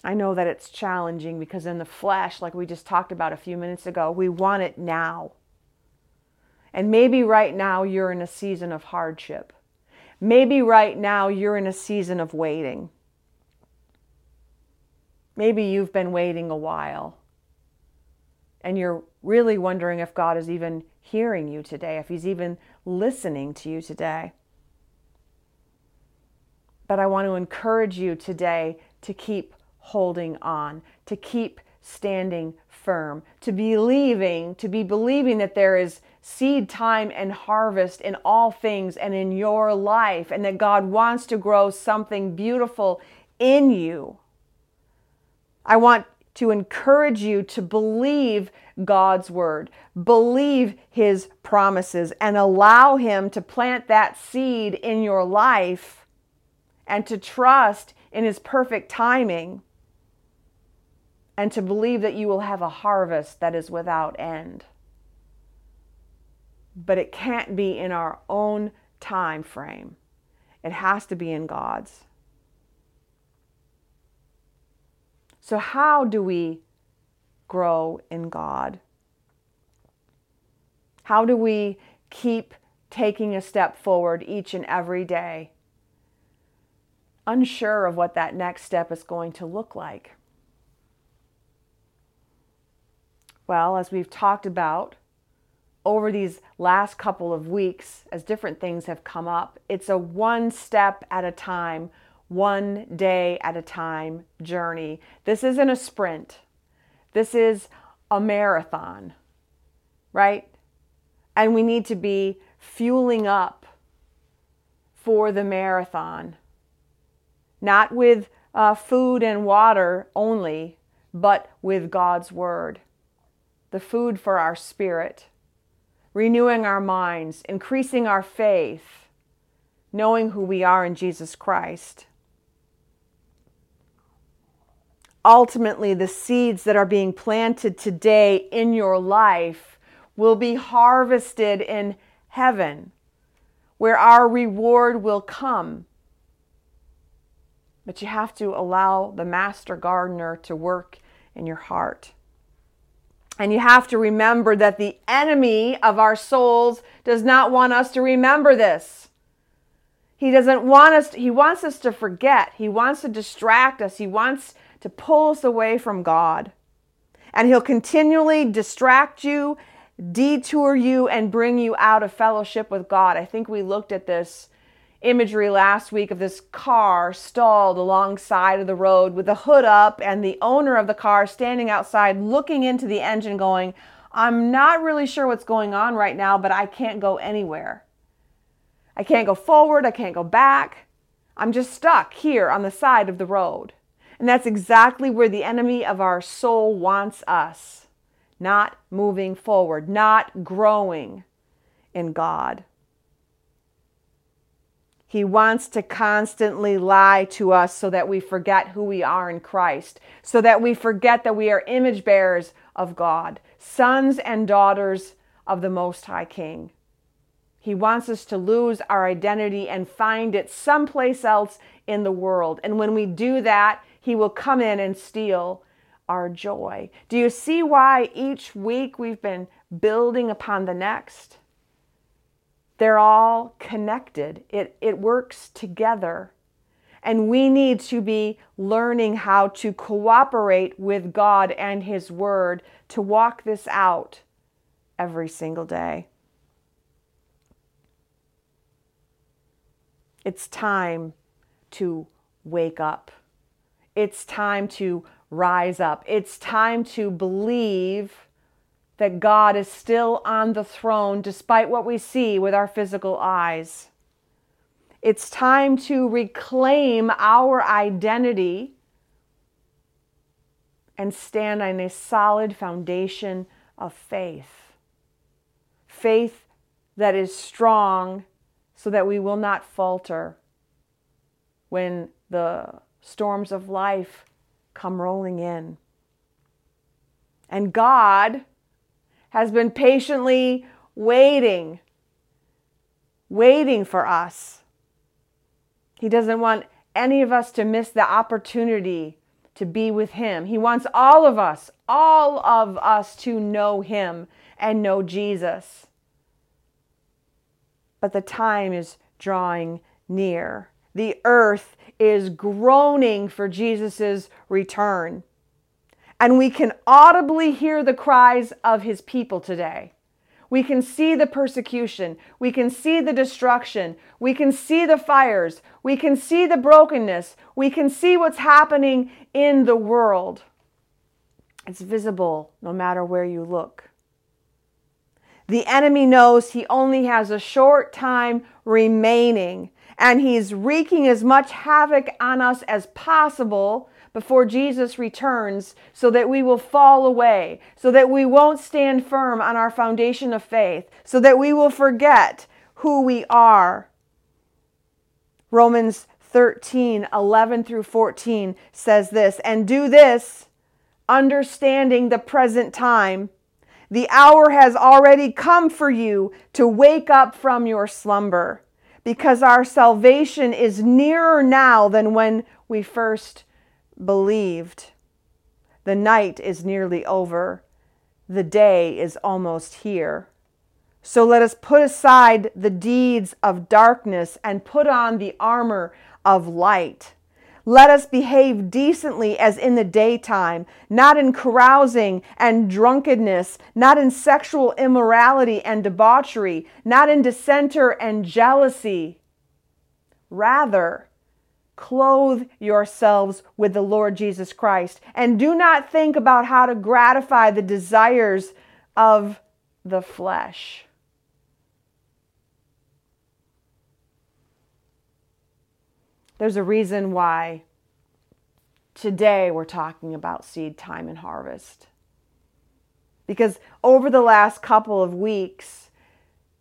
I 0.04 0.14
know 0.14 0.36
that 0.36 0.46
it's 0.46 0.70
challenging 0.70 1.40
because 1.40 1.66
in 1.66 1.78
the 1.78 1.84
flesh, 1.84 2.40
like 2.40 2.54
we 2.54 2.64
just 2.64 2.86
talked 2.86 3.10
about 3.10 3.32
a 3.32 3.36
few 3.36 3.56
minutes 3.56 3.88
ago, 3.88 4.12
we 4.12 4.28
want 4.28 4.62
it 4.62 4.78
now. 4.78 5.32
And 6.72 6.90
maybe 6.90 7.22
right 7.22 7.54
now 7.54 7.82
you're 7.82 8.12
in 8.12 8.22
a 8.22 8.26
season 8.26 8.72
of 8.72 8.84
hardship. 8.84 9.52
Maybe 10.20 10.62
right 10.62 10.96
now 10.96 11.28
you're 11.28 11.56
in 11.56 11.66
a 11.66 11.72
season 11.72 12.20
of 12.20 12.34
waiting. 12.34 12.90
Maybe 15.36 15.64
you've 15.64 15.92
been 15.92 16.10
waiting 16.10 16.50
a 16.50 16.56
while 16.56 17.16
and 18.62 18.76
you're 18.76 19.04
really 19.22 19.56
wondering 19.56 20.00
if 20.00 20.12
God 20.14 20.36
is 20.36 20.50
even 20.50 20.82
hearing 21.00 21.48
you 21.48 21.62
today, 21.62 21.98
if 21.98 22.08
He's 22.08 22.26
even 22.26 22.58
listening 22.84 23.54
to 23.54 23.70
you 23.70 23.80
today. 23.80 24.32
But 26.88 26.98
I 26.98 27.06
want 27.06 27.26
to 27.26 27.34
encourage 27.34 27.98
you 27.98 28.16
today 28.16 28.78
to 29.02 29.14
keep 29.14 29.54
holding 29.78 30.36
on, 30.42 30.82
to 31.06 31.16
keep 31.16 31.60
standing 31.80 32.54
firm, 32.68 33.22
to 33.40 33.52
believing, 33.52 34.54
to 34.56 34.68
be 34.68 34.82
believing 34.82 35.38
that 35.38 35.54
there 35.54 35.76
is 35.76 36.00
seed 36.20 36.68
time 36.68 37.10
and 37.14 37.32
harvest 37.32 38.00
in 38.00 38.16
all 38.24 38.50
things 38.50 38.96
and 38.96 39.14
in 39.14 39.32
your 39.32 39.74
life, 39.74 40.30
and 40.30 40.44
that 40.44 40.58
God 40.58 40.84
wants 40.84 41.26
to 41.26 41.36
grow 41.36 41.70
something 41.70 42.34
beautiful 42.34 43.00
in 43.38 43.70
you. 43.70 44.18
I 45.64 45.76
want 45.76 46.06
to 46.34 46.50
encourage 46.50 47.20
you 47.20 47.42
to 47.42 47.60
believe 47.60 48.50
God's 48.84 49.30
word, 49.30 49.70
believe 50.02 50.74
his 50.88 51.28
promises, 51.42 52.12
and 52.20 52.36
allow 52.36 52.96
him 52.96 53.28
to 53.30 53.42
plant 53.42 53.88
that 53.88 54.16
seed 54.16 54.74
in 54.74 55.02
your 55.02 55.24
life 55.24 56.06
and 56.86 57.06
to 57.06 57.18
trust 57.18 57.92
in 58.12 58.24
his 58.24 58.38
perfect 58.38 58.88
timing 58.88 59.62
and 61.38 61.52
to 61.52 61.62
believe 61.62 62.02
that 62.02 62.16
you 62.16 62.26
will 62.26 62.40
have 62.40 62.60
a 62.60 62.68
harvest 62.68 63.38
that 63.38 63.54
is 63.54 63.70
without 63.70 64.18
end. 64.18 64.64
But 66.74 66.98
it 66.98 67.12
can't 67.12 67.54
be 67.54 67.78
in 67.78 67.92
our 67.92 68.18
own 68.28 68.72
time 68.98 69.44
frame. 69.44 69.94
It 70.64 70.72
has 70.72 71.06
to 71.06 71.14
be 71.14 71.30
in 71.30 71.46
God's. 71.46 72.04
So, 75.40 75.58
how 75.58 76.04
do 76.04 76.24
we 76.24 76.58
grow 77.46 78.00
in 78.10 78.30
God? 78.30 78.80
How 81.04 81.24
do 81.24 81.36
we 81.36 81.78
keep 82.10 82.52
taking 82.90 83.36
a 83.36 83.40
step 83.40 83.78
forward 83.78 84.24
each 84.26 84.54
and 84.54 84.64
every 84.64 85.04
day, 85.04 85.52
unsure 87.28 87.86
of 87.86 87.94
what 87.94 88.14
that 88.14 88.34
next 88.34 88.64
step 88.64 88.90
is 88.90 89.04
going 89.04 89.30
to 89.32 89.46
look 89.46 89.76
like? 89.76 90.17
Well, 93.48 93.78
as 93.78 93.90
we've 93.90 94.10
talked 94.10 94.44
about 94.44 94.96
over 95.82 96.12
these 96.12 96.42
last 96.58 96.98
couple 96.98 97.32
of 97.32 97.48
weeks, 97.48 98.04
as 98.12 98.22
different 98.22 98.60
things 98.60 98.84
have 98.84 99.04
come 99.04 99.26
up, 99.26 99.58
it's 99.70 99.88
a 99.88 99.96
one 99.96 100.50
step 100.50 101.02
at 101.10 101.24
a 101.24 101.32
time, 101.32 101.88
one 102.28 102.84
day 102.94 103.38
at 103.40 103.56
a 103.56 103.62
time 103.62 104.26
journey. 104.42 105.00
This 105.24 105.42
isn't 105.42 105.70
a 105.70 105.76
sprint, 105.76 106.40
this 107.14 107.34
is 107.34 107.68
a 108.10 108.20
marathon, 108.20 109.14
right? 110.12 110.46
And 111.34 111.54
we 111.54 111.62
need 111.62 111.86
to 111.86 111.96
be 111.96 112.36
fueling 112.58 113.26
up 113.26 113.64
for 114.94 115.32
the 115.32 115.44
marathon, 115.44 116.36
not 117.62 117.92
with 117.94 118.28
uh, 118.54 118.74
food 118.74 119.22
and 119.22 119.46
water 119.46 120.08
only, 120.14 120.76
but 121.14 121.50
with 121.62 121.90
God's 121.90 122.30
Word 122.30 122.80
the 123.70 123.80
food 123.80 124.18
for 124.18 124.38
our 124.38 124.56
spirit, 124.56 125.26
renewing 126.14 126.64
our 126.64 126.80
minds, 126.80 127.42
increasing 127.48 128.06
our 128.06 128.22
faith, 128.22 129.08
knowing 129.92 130.30
who 130.30 130.42
we 130.42 130.62
are 130.62 130.84
in 130.84 130.94
Jesus 130.94 131.36
Christ. 131.36 132.06
Ultimately, 135.24 135.94
the 135.94 136.08
seeds 136.08 136.64
that 136.64 136.76
are 136.76 136.86
being 136.86 137.12
planted 137.12 137.76
today 137.76 138.48
in 138.50 138.72
your 138.72 138.98
life 138.98 139.78
will 140.16 140.36
be 140.36 140.54
harvested 140.54 141.60
in 141.60 141.96
heaven, 142.28 142.92
where 143.76 143.98
our 143.98 144.28
reward 144.28 145.02
will 145.02 145.20
come. 145.20 145.84
But 147.84 148.00
you 148.00 148.08
have 148.08 148.34
to 148.36 148.54
allow 148.54 149.12
the 149.14 149.24
master 149.24 149.76
gardener 149.76 150.36
to 150.42 150.56
work 150.56 150.98
in 151.34 151.46
your 151.46 151.56
heart. 151.56 152.12
And 153.38 153.52
you 153.52 153.60
have 153.60 153.86
to 153.88 153.98
remember 153.98 154.56
that 154.56 154.78
the 154.78 154.98
enemy 155.06 155.80
of 155.82 155.98
our 155.98 156.16
souls 156.16 156.82
does 157.04 157.22
not 157.22 157.52
want 157.52 157.72
us 157.72 157.92
to 157.92 158.02
remember 158.02 158.56
this. 158.56 159.08
He 160.16 160.32
doesn't 160.32 160.64
want 160.64 160.94
us, 160.94 161.10
to, 161.10 161.18
he 161.18 161.30
wants 161.30 161.62
us 161.62 161.78
to 161.78 161.92
forget. 161.92 162.52
He 162.56 162.68
wants 162.68 163.02
to 163.02 163.08
distract 163.08 163.80
us. 163.80 163.98
He 163.98 164.08
wants 164.08 164.54
to 164.80 164.88
pull 164.88 165.30
us 165.30 165.44
away 165.44 165.78
from 165.78 166.02
God. 166.02 166.50
And 167.32 167.46
he'll 167.46 167.60
continually 167.60 168.44
distract 168.44 169.22
you, 169.22 169.56
detour 170.10 170.74
you, 170.74 171.06
and 171.06 171.30
bring 171.30 171.58
you 171.58 171.76
out 171.78 172.02
of 172.02 172.12
fellowship 172.12 172.68
with 172.70 172.88
God. 172.88 173.16
I 173.16 173.24
think 173.24 173.48
we 173.48 173.62
looked 173.62 173.92
at 173.92 174.08
this 174.08 174.48
imagery 175.02 175.48
last 175.48 175.92
week 175.92 176.10
of 176.10 176.18
this 176.18 176.40
car 176.52 177.12
stalled 177.12 177.78
alongside 177.78 178.60
of 178.60 178.66
the 178.66 178.74
road 178.74 179.14
with 179.14 179.26
the 179.26 179.34
hood 179.34 179.64
up 179.64 180.00
and 180.02 180.24
the 180.24 180.38
owner 180.42 180.76
of 180.76 180.86
the 180.86 180.94
car 180.94 181.26
standing 181.26 181.70
outside 181.70 182.20
looking 182.20 182.62
into 182.64 182.86
the 182.86 183.00
engine 183.00 183.36
going, 183.36 183.74
I'm 184.10 184.50
not 184.50 184.82
really 184.82 185.06
sure 185.06 185.26
what's 185.26 185.44
going 185.44 185.74
on 185.74 185.94
right 185.94 186.16
now, 186.16 186.36
but 186.38 186.50
I 186.50 186.66
can't 186.66 187.00
go 187.00 187.16
anywhere. 187.16 187.84
I 188.96 189.04
can't 189.04 189.26
go 189.26 189.34
forward, 189.34 189.86
I 189.86 189.92
can't 189.92 190.14
go 190.14 190.24
back. 190.24 190.86
I'm 191.36 191.52
just 191.52 191.72
stuck 191.72 192.14
here 192.14 192.50
on 192.50 192.62
the 192.62 192.70
side 192.70 193.08
of 193.08 193.18
the 193.18 193.26
road. 193.26 193.72
And 194.18 194.28
that's 194.28 194.46
exactly 194.46 195.10
where 195.10 195.28
the 195.28 195.44
enemy 195.44 195.86
of 195.86 196.00
our 196.00 196.20
soul 196.20 196.74
wants 196.74 197.22
us 197.28 197.86
not 198.40 198.78
moving 198.90 199.34
forward, 199.34 199.88
not 199.88 200.44
growing 200.44 201.24
in 201.92 202.12
God. 202.12 202.64
He 205.10 205.24
wants 205.24 205.68
to 205.68 205.82
constantly 205.82 206.76
lie 206.76 207.26
to 207.30 207.52
us 207.52 207.74
so 207.74 207.88
that 207.88 208.08
we 208.08 208.20
forget 208.20 208.68
who 208.68 208.84
we 208.84 209.02
are 209.02 209.30
in 209.30 209.40
Christ, 209.40 210.00
so 210.22 210.42
that 210.42 210.60
we 210.60 210.74
forget 210.74 211.24
that 211.24 211.34
we 211.34 211.50
are 211.50 211.64
image 211.66 212.04
bearers 212.04 212.52
of 212.76 212.94
God, 212.94 213.40
sons 213.58 214.18
and 214.18 214.46
daughters 214.46 215.14
of 215.46 215.62
the 215.62 215.70
Most 215.70 216.04
High 216.04 216.26
King. 216.26 216.70
He 217.58 217.74
wants 217.74 218.08
us 218.10 218.26
to 218.26 218.36
lose 218.36 218.82
our 218.90 219.06
identity 219.06 219.68
and 219.68 219.88
find 219.88 220.34
it 220.34 220.50
someplace 220.50 221.24
else 221.24 221.58
in 221.86 222.04
the 222.04 222.12
world. 222.12 222.60
And 222.62 222.78
when 222.78 222.92
we 222.92 223.06
do 223.06 223.40
that, 223.40 223.82
He 223.98 224.14
will 224.14 224.30
come 224.30 224.60
in 224.60 224.78
and 224.78 224.96
steal 224.96 225.62
our 226.06 226.28
joy. 226.28 226.90
Do 227.08 227.16
you 227.16 227.30
see 227.30 227.62
why 227.62 228.10
each 228.14 228.54
week 228.54 228.98
we've 228.98 229.20
been 229.20 229.48
building 229.76 230.30
upon 230.30 230.64
the 230.64 230.74
next. 230.74 231.38
They're 232.78 232.98
all 232.98 233.54
connected. 233.58 234.44
It, 234.48 234.76
it 234.80 234.98
works 234.98 235.50
together. 235.50 236.32
And 237.02 237.28
we 237.28 237.48
need 237.48 237.80
to 237.80 238.00
be 238.00 238.38
learning 238.56 239.16
how 239.16 239.48
to 239.48 239.72
cooperate 239.72 240.78
with 240.78 241.12
God 241.12 241.52
and 241.52 241.84
His 241.84 242.10
Word 242.10 242.62
to 242.88 243.02
walk 243.02 243.44
this 243.44 243.68
out 243.68 244.20
every 244.98 245.28
single 245.28 245.64
day. 245.64 246.08
It's 250.24 250.48
time 250.48 251.14
to 251.72 252.06
wake 252.44 252.80
up. 252.80 253.10
It's 253.94 254.24
time 254.24 254.68
to 254.68 255.04
rise 255.30 255.80
up. 255.80 256.04
It's 256.06 256.38
time 256.38 256.84
to 256.84 257.10
believe 257.10 258.27
that 258.98 259.20
God 259.20 259.56
is 259.56 259.70
still 259.70 260.20
on 260.24 260.52
the 260.52 260.64
throne 260.64 261.22
despite 261.22 261.70
what 261.70 261.86
we 261.86 261.98
see 261.98 262.38
with 262.38 262.52
our 262.52 262.68
physical 262.68 263.16
eyes. 263.18 263.88
It's 265.00 265.30
time 265.30 265.76
to 265.78 266.08
reclaim 266.08 267.10
our 267.16 267.62
identity 267.62 268.74
and 270.98 271.14
stand 271.14 271.62
on 271.62 271.78
a 271.78 271.88
solid 271.88 272.56
foundation 272.56 273.46
of 273.78 273.92
faith. 273.92 274.72
Faith 275.86 276.46
that 276.96 277.14
is 277.14 277.34
strong 277.34 278.24
so 278.74 278.90
that 278.90 279.06
we 279.06 279.20
will 279.20 279.36
not 279.36 279.64
falter 279.64 280.36
when 281.68 282.08
the 282.30 282.80
storms 283.00 283.52
of 283.52 283.68
life 283.68 284.24
come 284.74 285.00
rolling 285.00 285.38
in. 285.38 285.76
And 287.48 287.72
God 287.72 288.44
has 289.38 289.52
been 289.52 289.70
patiently 289.70 290.66
waiting, 290.96 291.78
waiting 293.28 293.84
for 293.84 294.04
us. 294.04 294.62
He 296.00 296.08
doesn't 296.08 296.40
want 296.40 296.64
any 296.94 297.22
of 297.22 297.30
us 297.30 297.52
to 297.52 297.64
miss 297.64 297.90
the 297.90 298.08
opportunity 298.08 299.18
to 299.54 299.64
be 299.64 299.92
with 299.92 300.10
Him. 300.10 300.46
He 300.46 300.58
wants 300.58 300.88
all 300.92 301.24
of 301.24 301.38
us, 301.38 301.70
all 301.88 302.40
of 302.40 302.78
us 302.78 303.14
to 303.18 303.38
know 303.38 303.80
Him 303.80 304.26
and 304.58 304.82
know 304.82 305.02
Jesus. 305.02 305.86
But 308.00 308.12
the 308.12 308.20
time 308.20 308.72
is 308.72 308.96
drawing 309.20 309.80
near. 310.08 310.70
The 310.96 311.16
earth 311.24 311.76
is 312.00 312.28
groaning 312.28 313.28
for 313.28 313.48
Jesus' 313.48 314.28
return. 314.48 315.22
And 316.20 316.36
we 316.36 316.50
can 316.50 316.72
audibly 316.86 317.52
hear 317.52 317.82
the 317.82 317.94
cries 317.94 318.52
of 318.64 318.82
his 318.82 319.00
people 319.00 319.40
today. 319.40 319.92
We 320.50 320.62
can 320.62 320.80
see 320.80 321.14
the 321.14 321.26
persecution. 321.26 322.16
We 322.38 322.52
can 322.52 322.70
see 322.70 323.00
the 323.00 323.12
destruction. 323.12 323.96
We 324.18 324.34
can 324.34 324.50
see 324.50 324.86
the 324.86 324.96
fires. 324.96 325.62
We 325.82 325.96
can 325.96 326.16
see 326.16 326.46
the 326.46 326.56
brokenness. 326.56 327.36
We 327.54 327.70
can 327.70 327.90
see 327.90 328.16
what's 328.16 328.38
happening 328.38 329.10
in 329.34 329.66
the 329.66 329.76
world. 329.76 330.42
It's 331.66 331.82
visible 331.82 332.52
no 332.62 332.72
matter 332.72 333.04
where 333.04 333.26
you 333.26 333.44
look. 333.44 333.90
The 335.48 335.66
enemy 335.66 336.06
knows 336.06 336.50
he 336.50 336.66
only 336.68 337.04
has 337.04 337.30
a 337.30 337.38
short 337.38 337.92
time 337.92 338.44
remaining 338.64 339.70
and 339.98 340.20
he's 340.20 340.54
wreaking 340.54 341.08
as 341.08 341.24
much 341.24 341.50
havoc 341.50 342.08
on 342.20 342.40
us 342.40 342.62
as 342.62 342.86
possible 342.88 343.90
before 344.12 344.44
Jesus 344.44 344.98
returns 344.98 345.74
so 345.92 346.10
that 346.10 346.28
we 346.28 346.42
will 346.42 346.58
fall 346.58 347.06
away, 347.06 347.60
so 347.76 347.90
that 347.90 348.10
we 348.10 348.24
won't 348.24 348.58
stand 348.58 349.06
firm 349.06 349.40
on 349.40 349.56
our 349.56 349.70
foundation 349.70 350.32
of 350.32 350.42
faith, 350.42 350.88
so 351.04 351.20
that 351.20 351.38
we 351.38 351.52
will 351.52 351.70
forget 351.70 352.46
who 352.76 353.02
we 353.02 353.24
are. 353.30 353.88
Romans 355.50 356.06
13, 356.20 357.08
11 357.12 357.64
through 357.64 357.82
14 357.82 358.54
says 358.72 359.10
this, 359.10 359.40
and 359.44 359.66
do 359.66 359.88
this, 359.88 360.48
understanding 361.08 362.08
the 362.08 362.18
present 362.18 362.74
time. 362.74 363.30
The 363.90 364.08
hour 364.10 364.50
has 364.50 364.76
already 364.76 365.32
come 365.32 365.70
for 365.70 365.90
you 365.90 366.32
to 366.52 366.68
wake 366.68 367.08
up 367.08 367.34
from 367.34 367.66
your 367.66 367.86
slumber 367.86 368.62
because 369.02 369.42
our 369.42 369.64
salvation 369.64 370.52
is 370.52 370.82
nearer 370.82 371.42
now 371.42 371.88
than 371.88 372.12
when 372.12 372.44
we 372.68 372.82
first 372.82 373.44
believed. 374.04 374.92
The 375.84 375.94
night 375.94 376.38
is 376.40 376.64
nearly 376.64 377.04
over, 377.06 377.62
the 378.28 378.42
day 378.42 378.98
is 378.98 379.16
almost 379.24 379.76
here. 379.76 380.28
So 381.02 381.24
let 381.24 381.40
us 381.40 381.56
put 381.60 381.82
aside 381.82 382.50
the 382.54 382.70
deeds 382.70 383.34
of 383.42 383.68
darkness 383.68 384.36
and 384.44 384.64
put 384.64 384.86
on 384.86 385.18
the 385.18 385.34
armor 385.40 385.94
of 386.24 386.46
light. 386.46 387.14
Let 387.64 387.90
us 387.90 388.06
behave 388.06 388.70
decently 388.70 389.38
as 389.38 389.58
in 389.58 389.74
the 389.74 389.84
daytime, 389.84 390.64
not 390.88 391.18
in 391.18 391.32
carousing 391.32 392.22
and 392.38 392.70
drunkenness, 392.70 393.58
not 393.74 393.98
in 393.98 394.10
sexual 394.10 394.72
immorality 394.78 395.62
and 395.62 395.84
debauchery, 395.84 396.66
not 396.84 397.10
in 397.10 397.22
dissenter 397.22 397.90
and 397.90 398.24
jealousy. 398.24 399.20
Rather, 400.30 401.07
clothe 401.78 402.48
yourselves 402.58 403.44
with 403.56 403.72
the 403.72 403.82
Lord 403.82 404.16
Jesus 404.16 404.52
Christ, 404.52 405.00
and 405.14 405.38
do 405.38 405.54
not 405.54 405.90
think 405.90 406.16
about 406.16 406.44
how 406.44 406.66
to 406.66 406.74
gratify 406.74 407.52
the 407.52 407.62
desires 407.62 408.52
of 408.96 409.40
the 409.84 410.02
flesh. 410.02 410.84
There's 416.38 416.56
a 416.56 416.62
reason 416.62 417.12
why 417.12 417.62
today 418.94 419.50
we're 419.50 419.64
talking 419.64 420.14
about 420.14 420.44
seed 420.44 420.76
time 420.76 421.08
and 421.08 421.18
harvest. 421.18 421.86
Because 423.28 423.60
over 423.84 424.10
the 424.10 424.20
last 424.20 424.62
couple 424.62 425.00
of 425.02 425.14
weeks, 425.14 425.90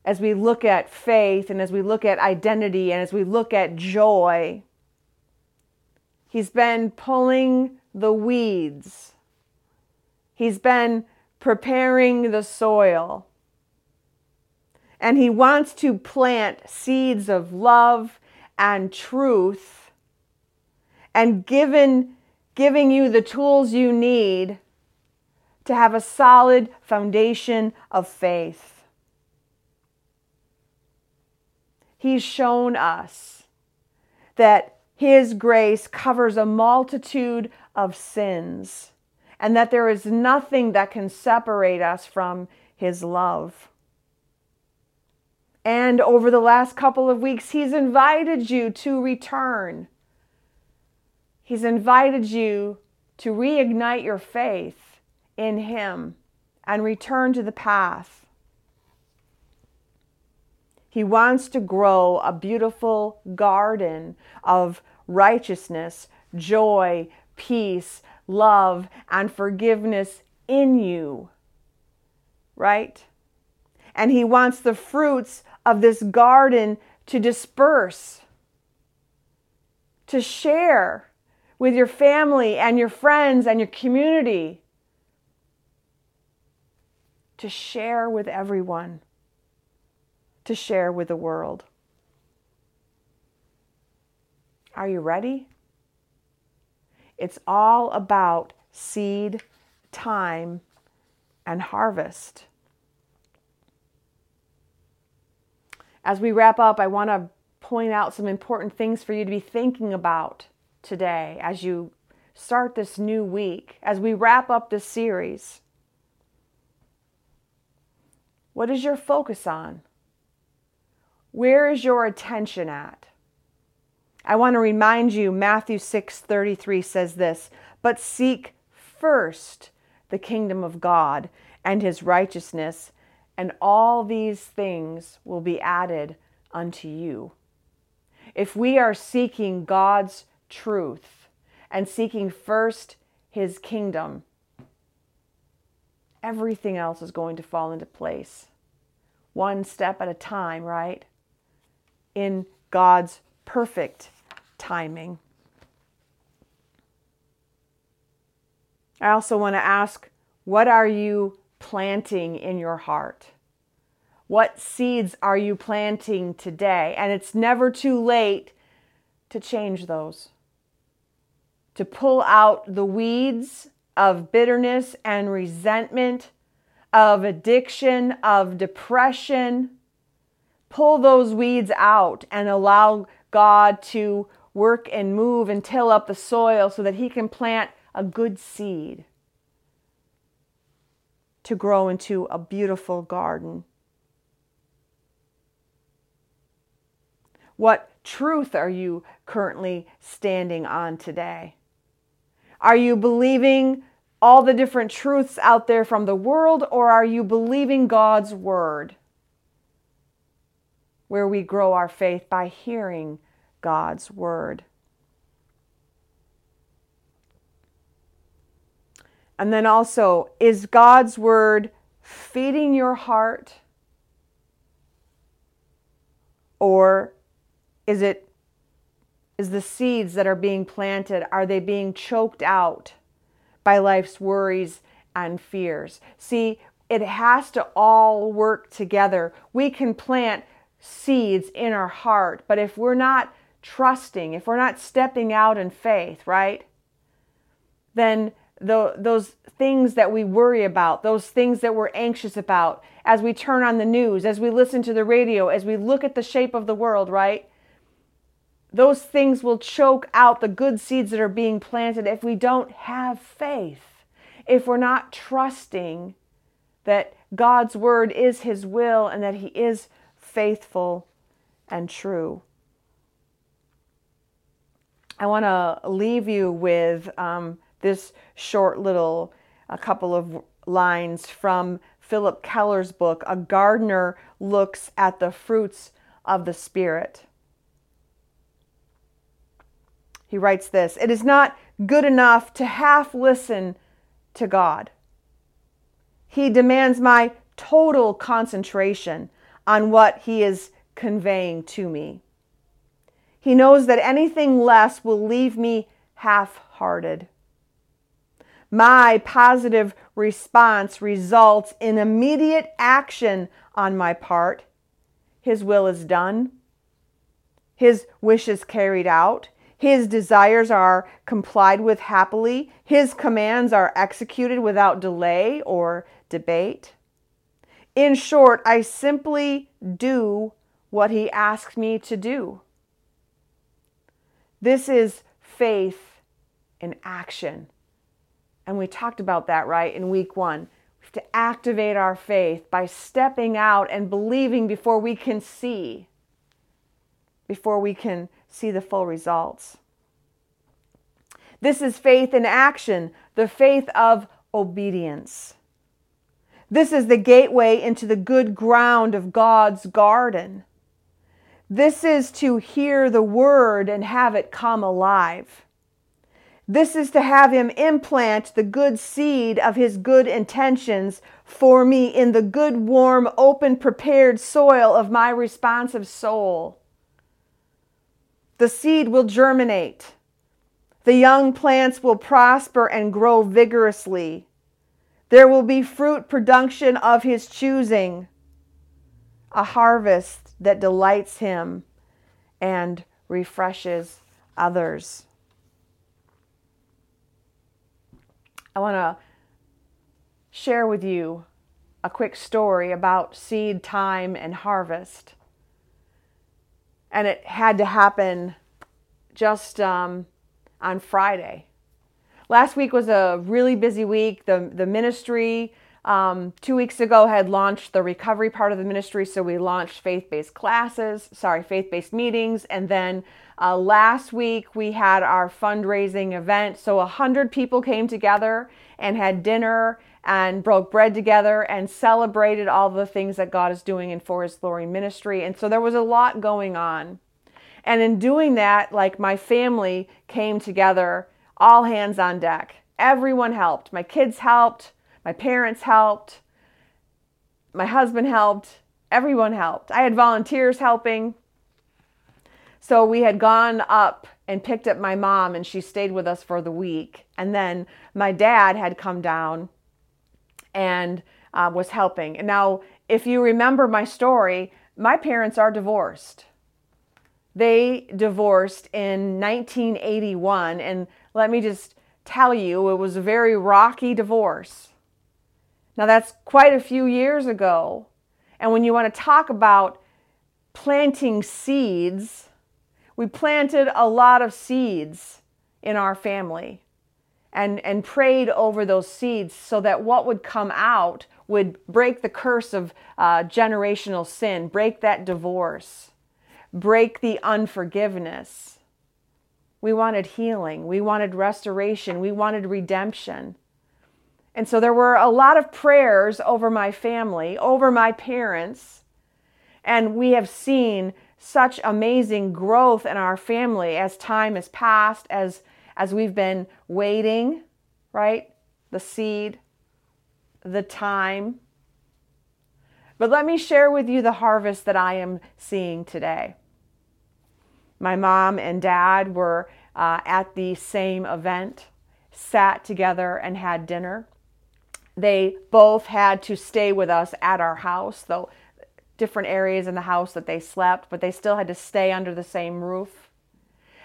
as 0.05 0.19
we 0.19 0.33
look 0.33 0.63
at 0.63 0.89
faith 0.89 1.49
and 1.49 1.61
as 1.61 1.71
we 1.71 1.81
look 1.81 2.05
at 2.05 2.19
identity 2.19 2.91
and 2.91 3.01
as 3.01 3.11
we 3.11 3.23
look 3.23 3.53
at 3.53 3.75
joy, 3.75 4.61
he's 6.27 6.49
been 6.49 6.91
pulling 6.91 7.79
the 7.93 8.13
weeds. 8.13 9.13
He's 10.33 10.59
been 10.59 11.05
preparing 11.39 12.31
the 12.31 12.43
soil. 12.43 13.25
And 14.99 15.17
he 15.17 15.29
wants 15.29 15.73
to 15.75 15.97
plant 15.97 16.69
seeds 16.69 17.29
of 17.29 17.53
love 17.53 18.19
and 18.57 18.91
truth 18.91 19.91
and 21.13 21.45
given 21.45 22.15
giving 22.55 22.89
you 22.89 23.07
the 23.07 23.21
tools 23.21 23.71
you 23.71 23.93
need 23.93 24.57
to 25.63 25.75
have 25.75 25.93
a 25.93 26.01
solid 26.01 26.69
foundation 26.81 27.71
of 27.91 28.07
faith. 28.07 28.83
He's 31.97 32.23
shown 32.23 32.75
us 32.75 33.43
that 34.37 34.76
His 34.97 35.35
grace 35.35 35.87
covers 35.87 36.37
a 36.37 36.45
multitude 36.45 37.51
of 37.75 37.95
sins 37.95 38.91
and 39.39 39.55
that 39.55 39.69
there 39.69 39.87
is 39.87 40.07
nothing 40.07 40.71
that 40.71 40.89
can 40.89 41.07
separate 41.07 41.81
us 41.81 42.07
from 42.07 42.47
His 42.75 43.03
love. 43.03 43.69
And 45.63 46.01
over 46.01 46.31
the 46.31 46.39
last 46.39 46.75
couple 46.75 47.11
of 47.11 47.21
weeks, 47.21 47.51
He's 47.51 47.73
invited 47.73 48.49
you 48.49 48.71
to 48.71 48.99
return. 48.99 49.87
He's 51.43 51.63
invited 51.63 52.25
you 52.25 52.79
to 53.17 53.31
reignite 53.31 54.03
your 54.03 54.17
faith 54.17 54.99
in 55.37 55.59
Him 55.59 56.15
and 56.63 56.83
return 56.83 57.33
to 57.33 57.43
the 57.43 57.51
path. 57.51 58.25
He 60.89 61.03
wants 61.03 61.47
to 61.49 61.59
grow 61.59 62.17
a 62.23 62.33
beautiful 62.33 63.21
garden 63.35 64.15
of 64.43 64.81
righteousness, 65.07 66.07
joy, 66.35 67.07
peace, 67.35 68.01
love, 68.27 68.87
and 69.09 69.31
forgiveness 69.31 70.23
in 70.47 70.79
you. 70.79 71.29
Right? 72.55 73.03
And 73.95 74.11
He 74.11 74.23
wants 74.23 74.59
the 74.59 74.75
fruits 74.75 75.43
of 75.65 75.81
this 75.81 76.01
garden 76.03 76.77
to 77.07 77.19
disperse, 77.19 78.21
to 80.07 80.21
share 80.21 81.09
with 81.59 81.73
your 81.73 81.87
family 81.87 82.57
and 82.57 82.77
your 82.77 82.89
friends 82.89 83.47
and 83.47 83.59
your 83.59 83.67
community, 83.67 84.61
to 87.37 87.49
share 87.49 88.09
with 88.09 88.27
everyone, 88.27 89.01
to 90.45 90.55
share 90.55 90.91
with 90.91 91.07
the 91.07 91.15
world. 91.15 91.63
Are 94.77 94.87
you 94.87 94.99
ready? 94.99 95.47
It's 97.17 97.39
all 97.47 97.89
about 97.91 98.53
seed, 98.71 99.41
time, 99.91 100.61
and 101.47 101.63
harvest. 101.63 102.45
As 106.05 106.19
we 106.19 106.31
wrap 106.31 106.59
up, 106.59 106.79
I 106.79 106.85
want 106.85 107.09
to 107.09 107.29
point 107.59 107.91
out 107.91 108.13
some 108.13 108.27
important 108.27 108.77
things 108.77 109.03
for 109.03 109.13
you 109.13 109.25
to 109.25 109.31
be 109.31 109.39
thinking 109.39 109.93
about 109.93 110.45
today 110.83 111.39
as 111.41 111.63
you 111.63 111.91
start 112.35 112.75
this 112.75 112.99
new 112.99 113.23
week, 113.23 113.79
as 113.81 113.99
we 113.99 114.13
wrap 114.13 114.51
up 114.51 114.69
this 114.69 114.85
series. 114.85 115.61
What 118.53 118.69
is 118.69 118.83
your 118.83 118.95
focus 118.95 119.47
on? 119.47 119.81
Where 121.31 121.67
is 121.71 121.83
your 121.83 122.05
attention 122.05 122.69
at? 122.69 123.07
I 124.29 124.35
want 124.35 124.55
to 124.55 124.59
remind 124.59 125.13
you 125.13 125.31
Matthew 125.31 125.77
6:33 125.77 126.81
says 126.81 127.15
this, 127.15 127.49
"But 127.81 127.97
seek 127.97 128.55
first 128.69 129.71
the 130.09 130.19
kingdom 130.19 130.65
of 130.65 130.81
God 130.81 131.29
and 131.63 131.81
his 131.81 132.03
righteousness, 132.03 132.91
and 133.37 133.53
all 133.61 134.03
these 134.03 134.45
things 134.45 135.19
will 135.23 135.39
be 135.39 135.61
added 135.61 136.17
unto 136.51 136.89
you." 136.89 137.31
If 138.35 138.53
we 138.53 138.77
are 138.77 138.93
seeking 138.93 139.63
God's 139.63 140.25
truth 140.49 141.29
and 141.71 141.87
seeking 141.87 142.29
first 142.29 142.97
his 143.29 143.57
kingdom, 143.57 144.25
everything 146.21 146.75
else 146.75 147.01
is 147.01 147.11
going 147.11 147.37
to 147.37 147.43
fall 147.43 147.71
into 147.71 147.85
place. 147.85 148.49
One 149.31 149.63
step 149.63 150.01
at 150.01 150.09
a 150.09 150.13
time, 150.13 150.65
right? 150.65 151.05
In 152.13 152.45
God's 152.71 153.21
perfect 153.45 154.09
timing. 154.57 155.19
I 158.99 159.09
also 159.09 159.37
want 159.37 159.53
to 159.55 159.63
ask 159.63 160.09
what 160.43 160.67
are 160.67 160.87
you 160.87 161.39
planting 161.59 162.35
in 162.35 162.57
your 162.57 162.77
heart? 162.77 163.27
What 164.27 164.59
seeds 164.59 165.15
are 165.21 165.37
you 165.37 165.55
planting 165.55 166.33
today? 166.33 166.95
And 166.97 167.11
it's 167.11 167.35
never 167.35 167.71
too 167.71 168.03
late 168.03 168.51
to 169.29 169.39
change 169.39 169.85
those, 169.85 170.29
to 171.75 171.85
pull 171.85 172.21
out 172.23 172.73
the 172.73 172.85
weeds 172.85 173.69
of 173.95 174.31
bitterness 174.31 174.95
and 175.03 175.31
resentment, 175.31 176.31
of 176.93 177.23
addiction, 177.23 178.13
of 178.23 178.57
depression. 178.57 179.71
Pull 180.69 180.99
those 180.99 181.33
weeds 181.33 181.71
out 181.75 182.25
and 182.31 182.47
allow 182.47 183.07
God 183.31 183.81
to 183.83 184.27
work 184.57 184.89
and 184.91 185.15
move 185.15 185.49
and 185.49 185.63
till 185.63 185.91
up 185.91 186.07
the 186.07 186.15
soil 186.15 186.69
so 186.69 186.81
that 186.81 186.95
He 186.95 187.09
can 187.09 187.29
plant 187.29 187.69
a 187.93 188.03
good 188.03 188.39
seed 188.39 189.05
to 191.43 191.55
grow 191.55 191.87
into 191.87 192.25
a 192.25 192.39
beautiful 192.39 193.03
garden. 193.03 193.63
What 197.55 197.89
truth 198.03 198.55
are 198.55 198.69
you 198.69 199.03
currently 199.25 199.87
standing 199.99 200.65
on 200.65 200.97
today? 200.97 201.55
Are 202.59 202.75
you 202.75 202.95
believing 202.95 203.83
all 204.19 204.41
the 204.41 204.53
different 204.55 204.89
truths 204.89 205.37
out 205.43 205.67
there 205.67 205.85
from 205.85 206.05
the 206.05 206.15
world, 206.15 206.65
or 206.71 206.89
are 206.89 207.05
you 207.05 207.23
believing 207.23 207.87
God's 207.87 208.33
word? 208.33 208.95
Where 211.07 211.27
we 211.27 211.43
grow 211.43 211.73
our 211.73 211.87
faith 211.87 212.27
by 212.27 212.47
hearing 212.47 213.19
God's 213.67 214.09
word. 214.09 214.63
And 219.37 219.51
then 219.51 219.65
also, 219.65 220.29
is 220.39 220.67
God's 220.67 221.17
word 221.17 221.71
feeding 222.01 222.73
your 222.73 222.95
heart? 222.95 223.55
Or 226.59 227.11
is 227.85 228.01
it 228.01 228.29
is 229.37 229.49
the 229.49 229.61
seeds 229.61 230.13
that 230.13 230.25
are 230.25 230.33
being 230.33 230.63
planted 230.63 231.25
are 231.33 231.45
they 231.45 231.59
being 231.59 231.93
choked 231.93 232.41
out 232.41 232.93
by 233.65 233.79
life's 233.79 234.21
worries 234.21 234.79
and 235.13 235.41
fears? 235.41 235.99
See, 236.17 236.57
it 236.89 237.01
has 237.01 237.51
to 237.51 237.63
all 237.75 238.31
work 238.31 238.69
together. 238.69 239.33
We 239.51 239.69
can 239.71 239.93
plant 239.93 240.45
seeds 240.79 241.49
in 241.53 241.73
our 241.73 241.89
heart, 241.89 242.43
but 242.47 242.57
if 242.57 242.77
we're 242.77 242.95
not 242.95 243.33
trusting, 243.61 244.33
if 244.33 244.47
we're 244.47 244.57
not 244.57 244.79
stepping 244.79 245.33
out 245.33 245.57
in 245.57 245.69
faith, 245.69 246.25
right? 246.25 246.65
Then 247.93 248.31
the, 248.59 248.93
those 248.97 249.35
things 249.57 249.95
that 249.95 250.11
we 250.11 250.23
worry 250.23 250.63
about, 250.63 251.03
those 251.03 251.27
things 251.27 251.61
that 251.61 251.75
we're 251.75 251.91
anxious 251.93 252.37
about, 252.37 252.83
as 253.05 253.21
we 253.21 253.33
turn 253.33 253.63
on 253.63 253.77
the 253.77 253.85
news, 253.85 254.25
as 254.25 254.39
we 254.39 254.49
listen 254.49 254.81
to 254.83 254.93
the 254.93 255.03
radio, 255.03 255.47
as 255.47 255.65
we 255.65 255.77
look 255.77 256.03
at 256.03 256.15
the 256.15 256.23
shape 256.23 256.53
of 256.53 256.67
the 256.67 256.75
world, 256.75 257.09
right? 257.09 257.47
those 258.71 259.01
things 259.01 259.43
will 259.43 259.57
choke 259.57 260.07
out 260.13 260.41
the 260.41 260.47
good 260.47 260.79
seeds 260.79 261.11
that 261.11 261.19
are 261.19 261.29
being 261.29 261.59
planted 261.59 262.05
if 262.05 262.23
we 262.23 262.35
don't 262.35 262.71
have 262.71 263.19
faith, 263.19 264.03
if 264.45 264.67
we're 264.67 264.77
not 264.77 265.11
trusting 265.11 266.13
that 266.83 267.13
God's 267.33 267.75
word 267.75 268.11
is 268.11 268.41
his 268.41 268.65
will 268.65 269.07
and 269.07 269.21
that 269.23 269.35
he 269.35 269.47
is 269.47 269.87
faithful 270.15 271.07
and 271.67 271.89
true. 271.89 272.41
I 275.19 275.25
want 275.25 275.45
to 275.45 275.89
leave 275.89 276.27
you 276.27 276.51
with 276.51 277.09
um, 277.17 277.57
this 277.81 278.13
short 278.35 278.79
little, 278.79 279.33
a 279.69 279.77
couple 279.77 280.13
of 280.13 280.43
lines 280.65 281.27
from 281.27 281.79
Phillip 281.99 282.43
Keller's 282.43 282.91
book, 282.91 283.23
A 283.25 283.35
Gardener 283.35 284.17
Looks 284.39 284.91
at 284.97 285.19
the 285.19 285.31
Fruits 285.31 285.91
of 286.23 286.45
the 286.45 286.53
Spirit. 286.53 287.23
He 290.27 290.37
writes 290.37 290.67
this 290.67 290.97
It 291.01 291.09
is 291.09 291.23
not 291.23 291.57
good 291.85 292.05
enough 292.05 292.53
to 292.55 292.65
half 292.65 293.13
listen 293.13 293.75
to 294.35 294.45
God. 294.45 294.91
He 296.27 296.49
demands 296.49 296.99
my 296.99 297.31
total 297.55 298.13
concentration 298.13 299.29
on 299.65 299.89
what 299.89 300.19
He 300.19 300.43
is 300.43 300.71
conveying 300.95 301.63
to 301.63 301.89
me. 301.89 302.21
He 303.47 303.55
knows 303.55 303.85
that 303.85 304.05
anything 304.05 304.59
less 304.59 305.05
will 305.05 305.25
leave 305.25 305.55
me 305.55 305.87
half 306.15 306.57
hearted. 306.57 307.29
My 308.69 309.21
positive 309.23 309.95
response 310.15 311.01
results 311.01 311.73
in 311.79 311.97
immediate 311.97 312.73
action 312.77 313.47
on 313.73 313.95
my 313.95 314.11
part. 314.11 314.63
His 315.39 315.63
will 315.63 315.87
is 315.87 316.03
done, 316.03 316.51
His 317.73 318.05
wish 318.19 318.49
is 318.49 318.65
carried 318.65 319.07
out, 319.07 319.47
his 319.77 320.07
desires 320.07 320.69
are 320.69 321.07
complied 321.25 321.79
with 321.79 322.01
happily. 322.01 322.69
His 322.83 323.13
commands 323.13 323.71
are 323.71 323.93
executed 323.95 324.59
without 324.59 324.99
delay 324.99 325.61
or 325.61 326.05
debate. 326.27 326.95
In 327.95 328.13
short, 328.13 328.61
I 328.65 328.81
simply 328.81 329.69
do 329.81 330.51
what 330.89 331.11
he 331.11 331.31
asks 331.31 331.77
me 331.77 331.97
to 331.99 332.17
do. 332.17 332.59
This 334.61 334.89
is 334.89 335.23
faith 335.39 336.21
in 336.79 336.95
action. 337.03 337.67
And 338.65 338.77
we 338.77 338.87
talked 338.87 339.19
about 339.19 339.47
that, 339.47 339.67
right, 339.67 339.93
in 339.93 340.09
week 340.09 340.35
one. 340.35 340.67
We 340.99 341.05
have 341.05 341.11
to 341.13 341.35
activate 341.35 341.95
our 341.95 342.15
faith 342.15 342.69
by 342.69 342.85
stepping 342.85 343.55
out 343.55 343.87
and 343.89 344.09
believing 344.09 344.67
before 344.67 344.99
we 344.99 345.15
can 345.15 345.39
see, 345.39 346.07
before 347.47 347.79
we 347.79 347.93
can 347.93 348.29
see 348.49 348.71
the 348.71 348.81
full 348.81 349.05
results. 349.05 349.77
This 351.61 351.81
is 351.81 351.97
faith 351.97 352.33
in 352.33 352.45
action, 352.45 353.11
the 353.35 353.47
faith 353.47 353.89
of 353.95 354.27
obedience. 354.53 355.55
This 356.69 356.91
is 356.91 357.07
the 357.07 357.17
gateway 357.17 357.81
into 357.81 358.05
the 358.05 358.17
good 358.17 358.53
ground 358.53 359.15
of 359.15 359.31
God's 359.31 359.85
garden. 359.85 360.65
This 361.69 362.05
is 362.05 362.31
to 362.33 362.57
hear 362.57 363.09
the 363.09 363.21
word 363.21 363.89
and 363.89 364.03
have 364.05 364.35
it 364.35 364.51
come 364.51 364.83
alive. 364.83 365.65
This 366.65 366.95
is 366.95 367.11
to 367.11 367.21
have 367.21 367.51
Him 367.51 367.69
implant 367.71 368.55
the 368.55 368.63
good 368.63 368.99
seed 368.99 369.59
of 369.59 369.75
His 369.75 369.97
good 369.97 370.27
intentions 370.27 371.21
for 371.43 371.83
me 371.83 372.07
in 372.07 372.31
the 372.31 372.41
good, 372.41 372.77
warm, 372.77 373.29
open, 373.37 373.75
prepared 373.75 374.39
soil 374.39 374.95
of 374.95 375.11
my 375.11 375.29
responsive 375.29 376.07
soul. 376.07 376.79
The 378.59 378.69
seed 378.69 379.09
will 379.09 379.25
germinate. 379.25 380.13
The 381.03 381.15
young 381.15 381.53
plants 381.53 382.01
will 382.01 382.15
prosper 382.15 382.87
and 382.87 383.13
grow 383.13 383.43
vigorously. 383.43 384.47
There 385.29 385.47
will 385.47 385.63
be 385.63 385.81
fruit 385.81 386.29
production 386.29 386.97
of 386.97 387.23
his 387.23 387.47
choosing, 387.47 388.27
a 389.51 389.63
harvest 389.63 390.46
that 390.59 390.79
delights 390.79 391.37
him 391.37 391.83
and 392.59 393.03
refreshes 393.27 394.21
others. 394.57 395.25
I 398.75 398.79
want 398.79 398.95
to 398.95 399.17
share 400.51 400.85
with 400.87 401.03
you 401.03 401.45
a 402.03 402.09
quick 402.09 402.35
story 402.35 402.91
about 402.91 403.35
seed 403.35 403.83
time 403.83 404.35
and 404.35 404.53
harvest. 404.53 405.33
And 407.11 407.27
it 407.27 407.45
had 407.45 407.77
to 407.79 407.85
happen 407.85 408.55
just 409.33 409.79
um, 409.79 410.25
on 410.79 410.99
Friday. 410.99 411.65
Last 412.49 412.75
week 412.75 412.93
was 412.93 413.09
a 413.09 413.41
really 413.43 413.75
busy 413.75 414.05
week. 414.05 414.45
The, 414.45 414.69
the 414.73 414.85
ministry 414.85 415.73
um, 416.07 416.53
two 416.61 416.75
weeks 416.75 417.01
ago 417.01 417.27
had 417.27 417.49
launched 417.49 417.91
the 417.91 418.01
recovery 418.01 418.49
part 418.49 418.71
of 418.71 418.77
the 418.77 418.83
ministry. 418.85 419.25
So 419.25 419.43
we 419.43 419.57
launched 419.57 419.99
faith 419.99 420.29
based 420.29 420.53
classes, 420.53 421.29
sorry, 421.33 421.61
faith 421.61 421.91
based 421.91 422.13
meetings. 422.13 422.63
And 422.65 422.87
then 422.87 423.25
uh, 423.61 423.77
last 423.77 424.31
week 424.31 424.73
we 424.73 424.93
had 424.93 425.21
our 425.21 425.49
fundraising 425.49 426.31
event. 426.31 426.79
So 426.79 426.99
a 426.99 427.05
hundred 427.05 427.51
people 427.51 427.81
came 427.81 428.07
together 428.07 428.69
and 428.97 429.17
had 429.17 429.43
dinner 429.43 429.99
and 430.23 430.63
broke 430.63 430.91
bread 430.91 431.13
together 431.13 431.69
and 431.69 431.89
celebrated 431.89 432.69
all 432.69 432.89
the 432.89 433.05
things 433.05 433.35
that 433.35 433.51
God 433.51 433.73
is 433.73 433.83
doing 433.83 434.09
in 434.09 434.21
For 434.21 434.43
His 434.43 434.55
Glory 434.55 434.85
ministry. 434.85 435.43
And 435.43 435.57
so 435.57 435.67
there 435.67 435.81
was 435.81 435.93
a 435.93 436.01
lot 436.01 436.39
going 436.39 436.77
on. 436.77 437.19
And 437.83 438.01
in 438.01 438.17
doing 438.17 438.55
that, 438.55 438.93
like 438.93 439.19
my 439.19 439.35
family 439.35 440.07
came 440.27 440.59
together, 440.59 441.27
all 441.57 441.83
hands 441.83 442.17
on 442.17 442.39
deck. 442.39 442.75
Everyone 442.97 443.53
helped. 443.53 443.91
My 443.91 444.03
kids 444.03 444.39
helped. 444.39 444.93
My 445.27 445.33
parents 445.33 445.81
helped. 445.81 446.39
My 447.73 447.85
husband 447.85 448.27
helped. 448.27 448.77
Everyone 449.11 449.51
helped. 449.51 449.91
I 449.91 450.03
had 450.03 450.15
volunteers 450.15 450.79
helping. 450.79 451.35
So 452.79 453.03
we 453.03 453.23
had 453.23 453.37
gone 453.37 453.83
up 453.89 454.25
and 454.47 454.63
picked 454.63 454.87
up 454.87 454.97
my 454.97 455.15
mom, 455.15 455.53
and 455.53 455.67
she 455.67 455.81
stayed 455.81 456.13
with 456.13 456.27
us 456.27 456.43
for 456.43 456.61
the 456.61 456.71
week. 456.71 457.25
And 457.37 457.53
then 457.53 457.87
my 458.13 458.31
dad 458.31 458.77
had 458.77 458.97
come 458.97 459.19
down 459.19 459.67
and 460.73 461.21
uh, 461.53 461.71
was 461.73 461.89
helping. 461.89 462.37
And 462.37 462.47
now, 462.47 462.79
if 463.09 463.27
you 463.27 463.41
remember 463.41 463.85
my 463.85 464.05
story, 464.05 464.71
my 464.95 465.17
parents 465.17 465.57
are 465.57 465.71
divorced. 465.71 466.45
They 467.53 468.07
divorced 468.15 468.87
in 468.93 469.41
1981. 469.41 470.79
And 470.79 471.05
let 471.33 471.49
me 471.49 471.59
just 471.59 471.95
tell 472.23 472.53
you, 472.53 472.87
it 472.91 472.95
was 472.95 473.17
a 473.17 473.21
very 473.21 473.57
rocky 473.57 474.13
divorce. 474.13 474.93
Now, 475.97 476.05
that's 476.05 476.33
quite 476.45 476.73
a 476.73 476.79
few 476.79 477.05
years 477.05 477.47
ago. 477.47 478.05
And 478.59 478.71
when 478.71 478.83
you 478.83 478.93
want 478.93 479.13
to 479.13 479.19
talk 479.19 479.49
about 479.49 480.01
planting 480.73 481.41
seeds, 481.41 482.49
we 483.15 483.25
planted 483.25 483.89
a 483.95 484.07
lot 484.07 484.43
of 484.43 484.53
seeds 484.53 485.41
in 485.81 485.95
our 485.95 486.13
family 486.13 486.83
and, 487.51 487.83
and 487.83 488.03
prayed 488.03 488.49
over 488.49 488.85
those 488.85 489.07
seeds 489.07 489.55
so 489.55 489.81
that 489.81 490.03
what 490.03 490.27
would 490.27 490.43
come 490.43 490.71
out 490.75 491.25
would 491.47 491.83
break 491.87 492.21
the 492.21 492.29
curse 492.29 492.73
of 492.73 492.93
uh, 493.17 493.43
generational 493.43 494.25
sin, 494.25 494.67
break 494.67 495.01
that 495.01 495.25
divorce, 495.25 496.11
break 496.71 497.21
the 497.21 497.39
unforgiveness. 497.41 498.77
We 499.81 499.93
wanted 499.93 500.25
healing, 500.25 500.85
we 500.85 501.01
wanted 501.01 501.33
restoration, 501.33 502.19
we 502.19 502.31
wanted 502.31 502.67
redemption. 502.67 503.55
And 504.57 504.67
so 504.67 504.79
there 504.79 504.93
were 504.93 505.13
a 505.13 505.29
lot 505.29 505.55
of 505.55 505.71
prayers 505.71 506.41
over 506.43 506.71
my 506.71 506.91
family, 506.91 507.59
over 507.59 507.91
my 507.91 508.11
parents. 508.11 509.03
And 509.83 510.15
we 510.15 510.31
have 510.31 510.49
seen 510.49 511.13
such 511.37 511.79
amazing 511.83 512.53
growth 512.53 513.05
in 513.05 513.17
our 513.17 513.37
family 513.37 513.97
as 513.97 514.17
time 514.17 514.55
has 514.55 514.67
passed, 514.69 515.27
as, 515.29 515.61
as 515.95 516.11
we've 516.11 516.33
been 516.33 516.65
waiting, 516.87 517.65
right? 518.11 518.49
The 518.89 518.99
seed, 518.99 519.59
the 520.65 520.81
time. 520.81 521.59
But 523.19 523.29
let 523.29 523.45
me 523.45 523.59
share 523.59 523.91
with 523.91 524.09
you 524.09 524.23
the 524.23 524.31
harvest 524.31 524.85
that 524.85 524.95
I 524.95 525.17
am 525.17 525.39
seeing 525.55 526.03
today. 526.03 526.55
My 527.99 528.15
mom 528.15 528.57
and 528.57 528.81
dad 528.81 529.35
were 529.35 529.69
uh, 529.95 530.21
at 530.25 530.55
the 530.55 530.73
same 530.73 531.27
event, 531.27 531.89
sat 532.31 532.83
together 532.83 533.37
and 533.37 533.55
had 533.55 533.85
dinner. 533.85 534.27
They 535.17 535.57
both 535.71 536.05
had 536.05 536.43
to 536.43 536.55
stay 536.55 536.93
with 536.93 537.09
us 537.09 537.33
at 537.41 537.59
our 537.59 537.75
house, 537.75 538.21
though 538.21 538.49
different 539.17 539.47
areas 539.47 539.87
in 539.87 539.95
the 539.95 540.01
house 540.01 540.33
that 540.33 540.45
they 540.45 540.59
slept, 540.59 541.09
but 541.09 541.21
they 541.21 541.31
still 541.31 541.57
had 541.57 541.67
to 541.67 541.75
stay 541.75 542.11
under 542.11 542.35
the 542.35 542.43
same 542.43 542.83
roof. 542.83 543.29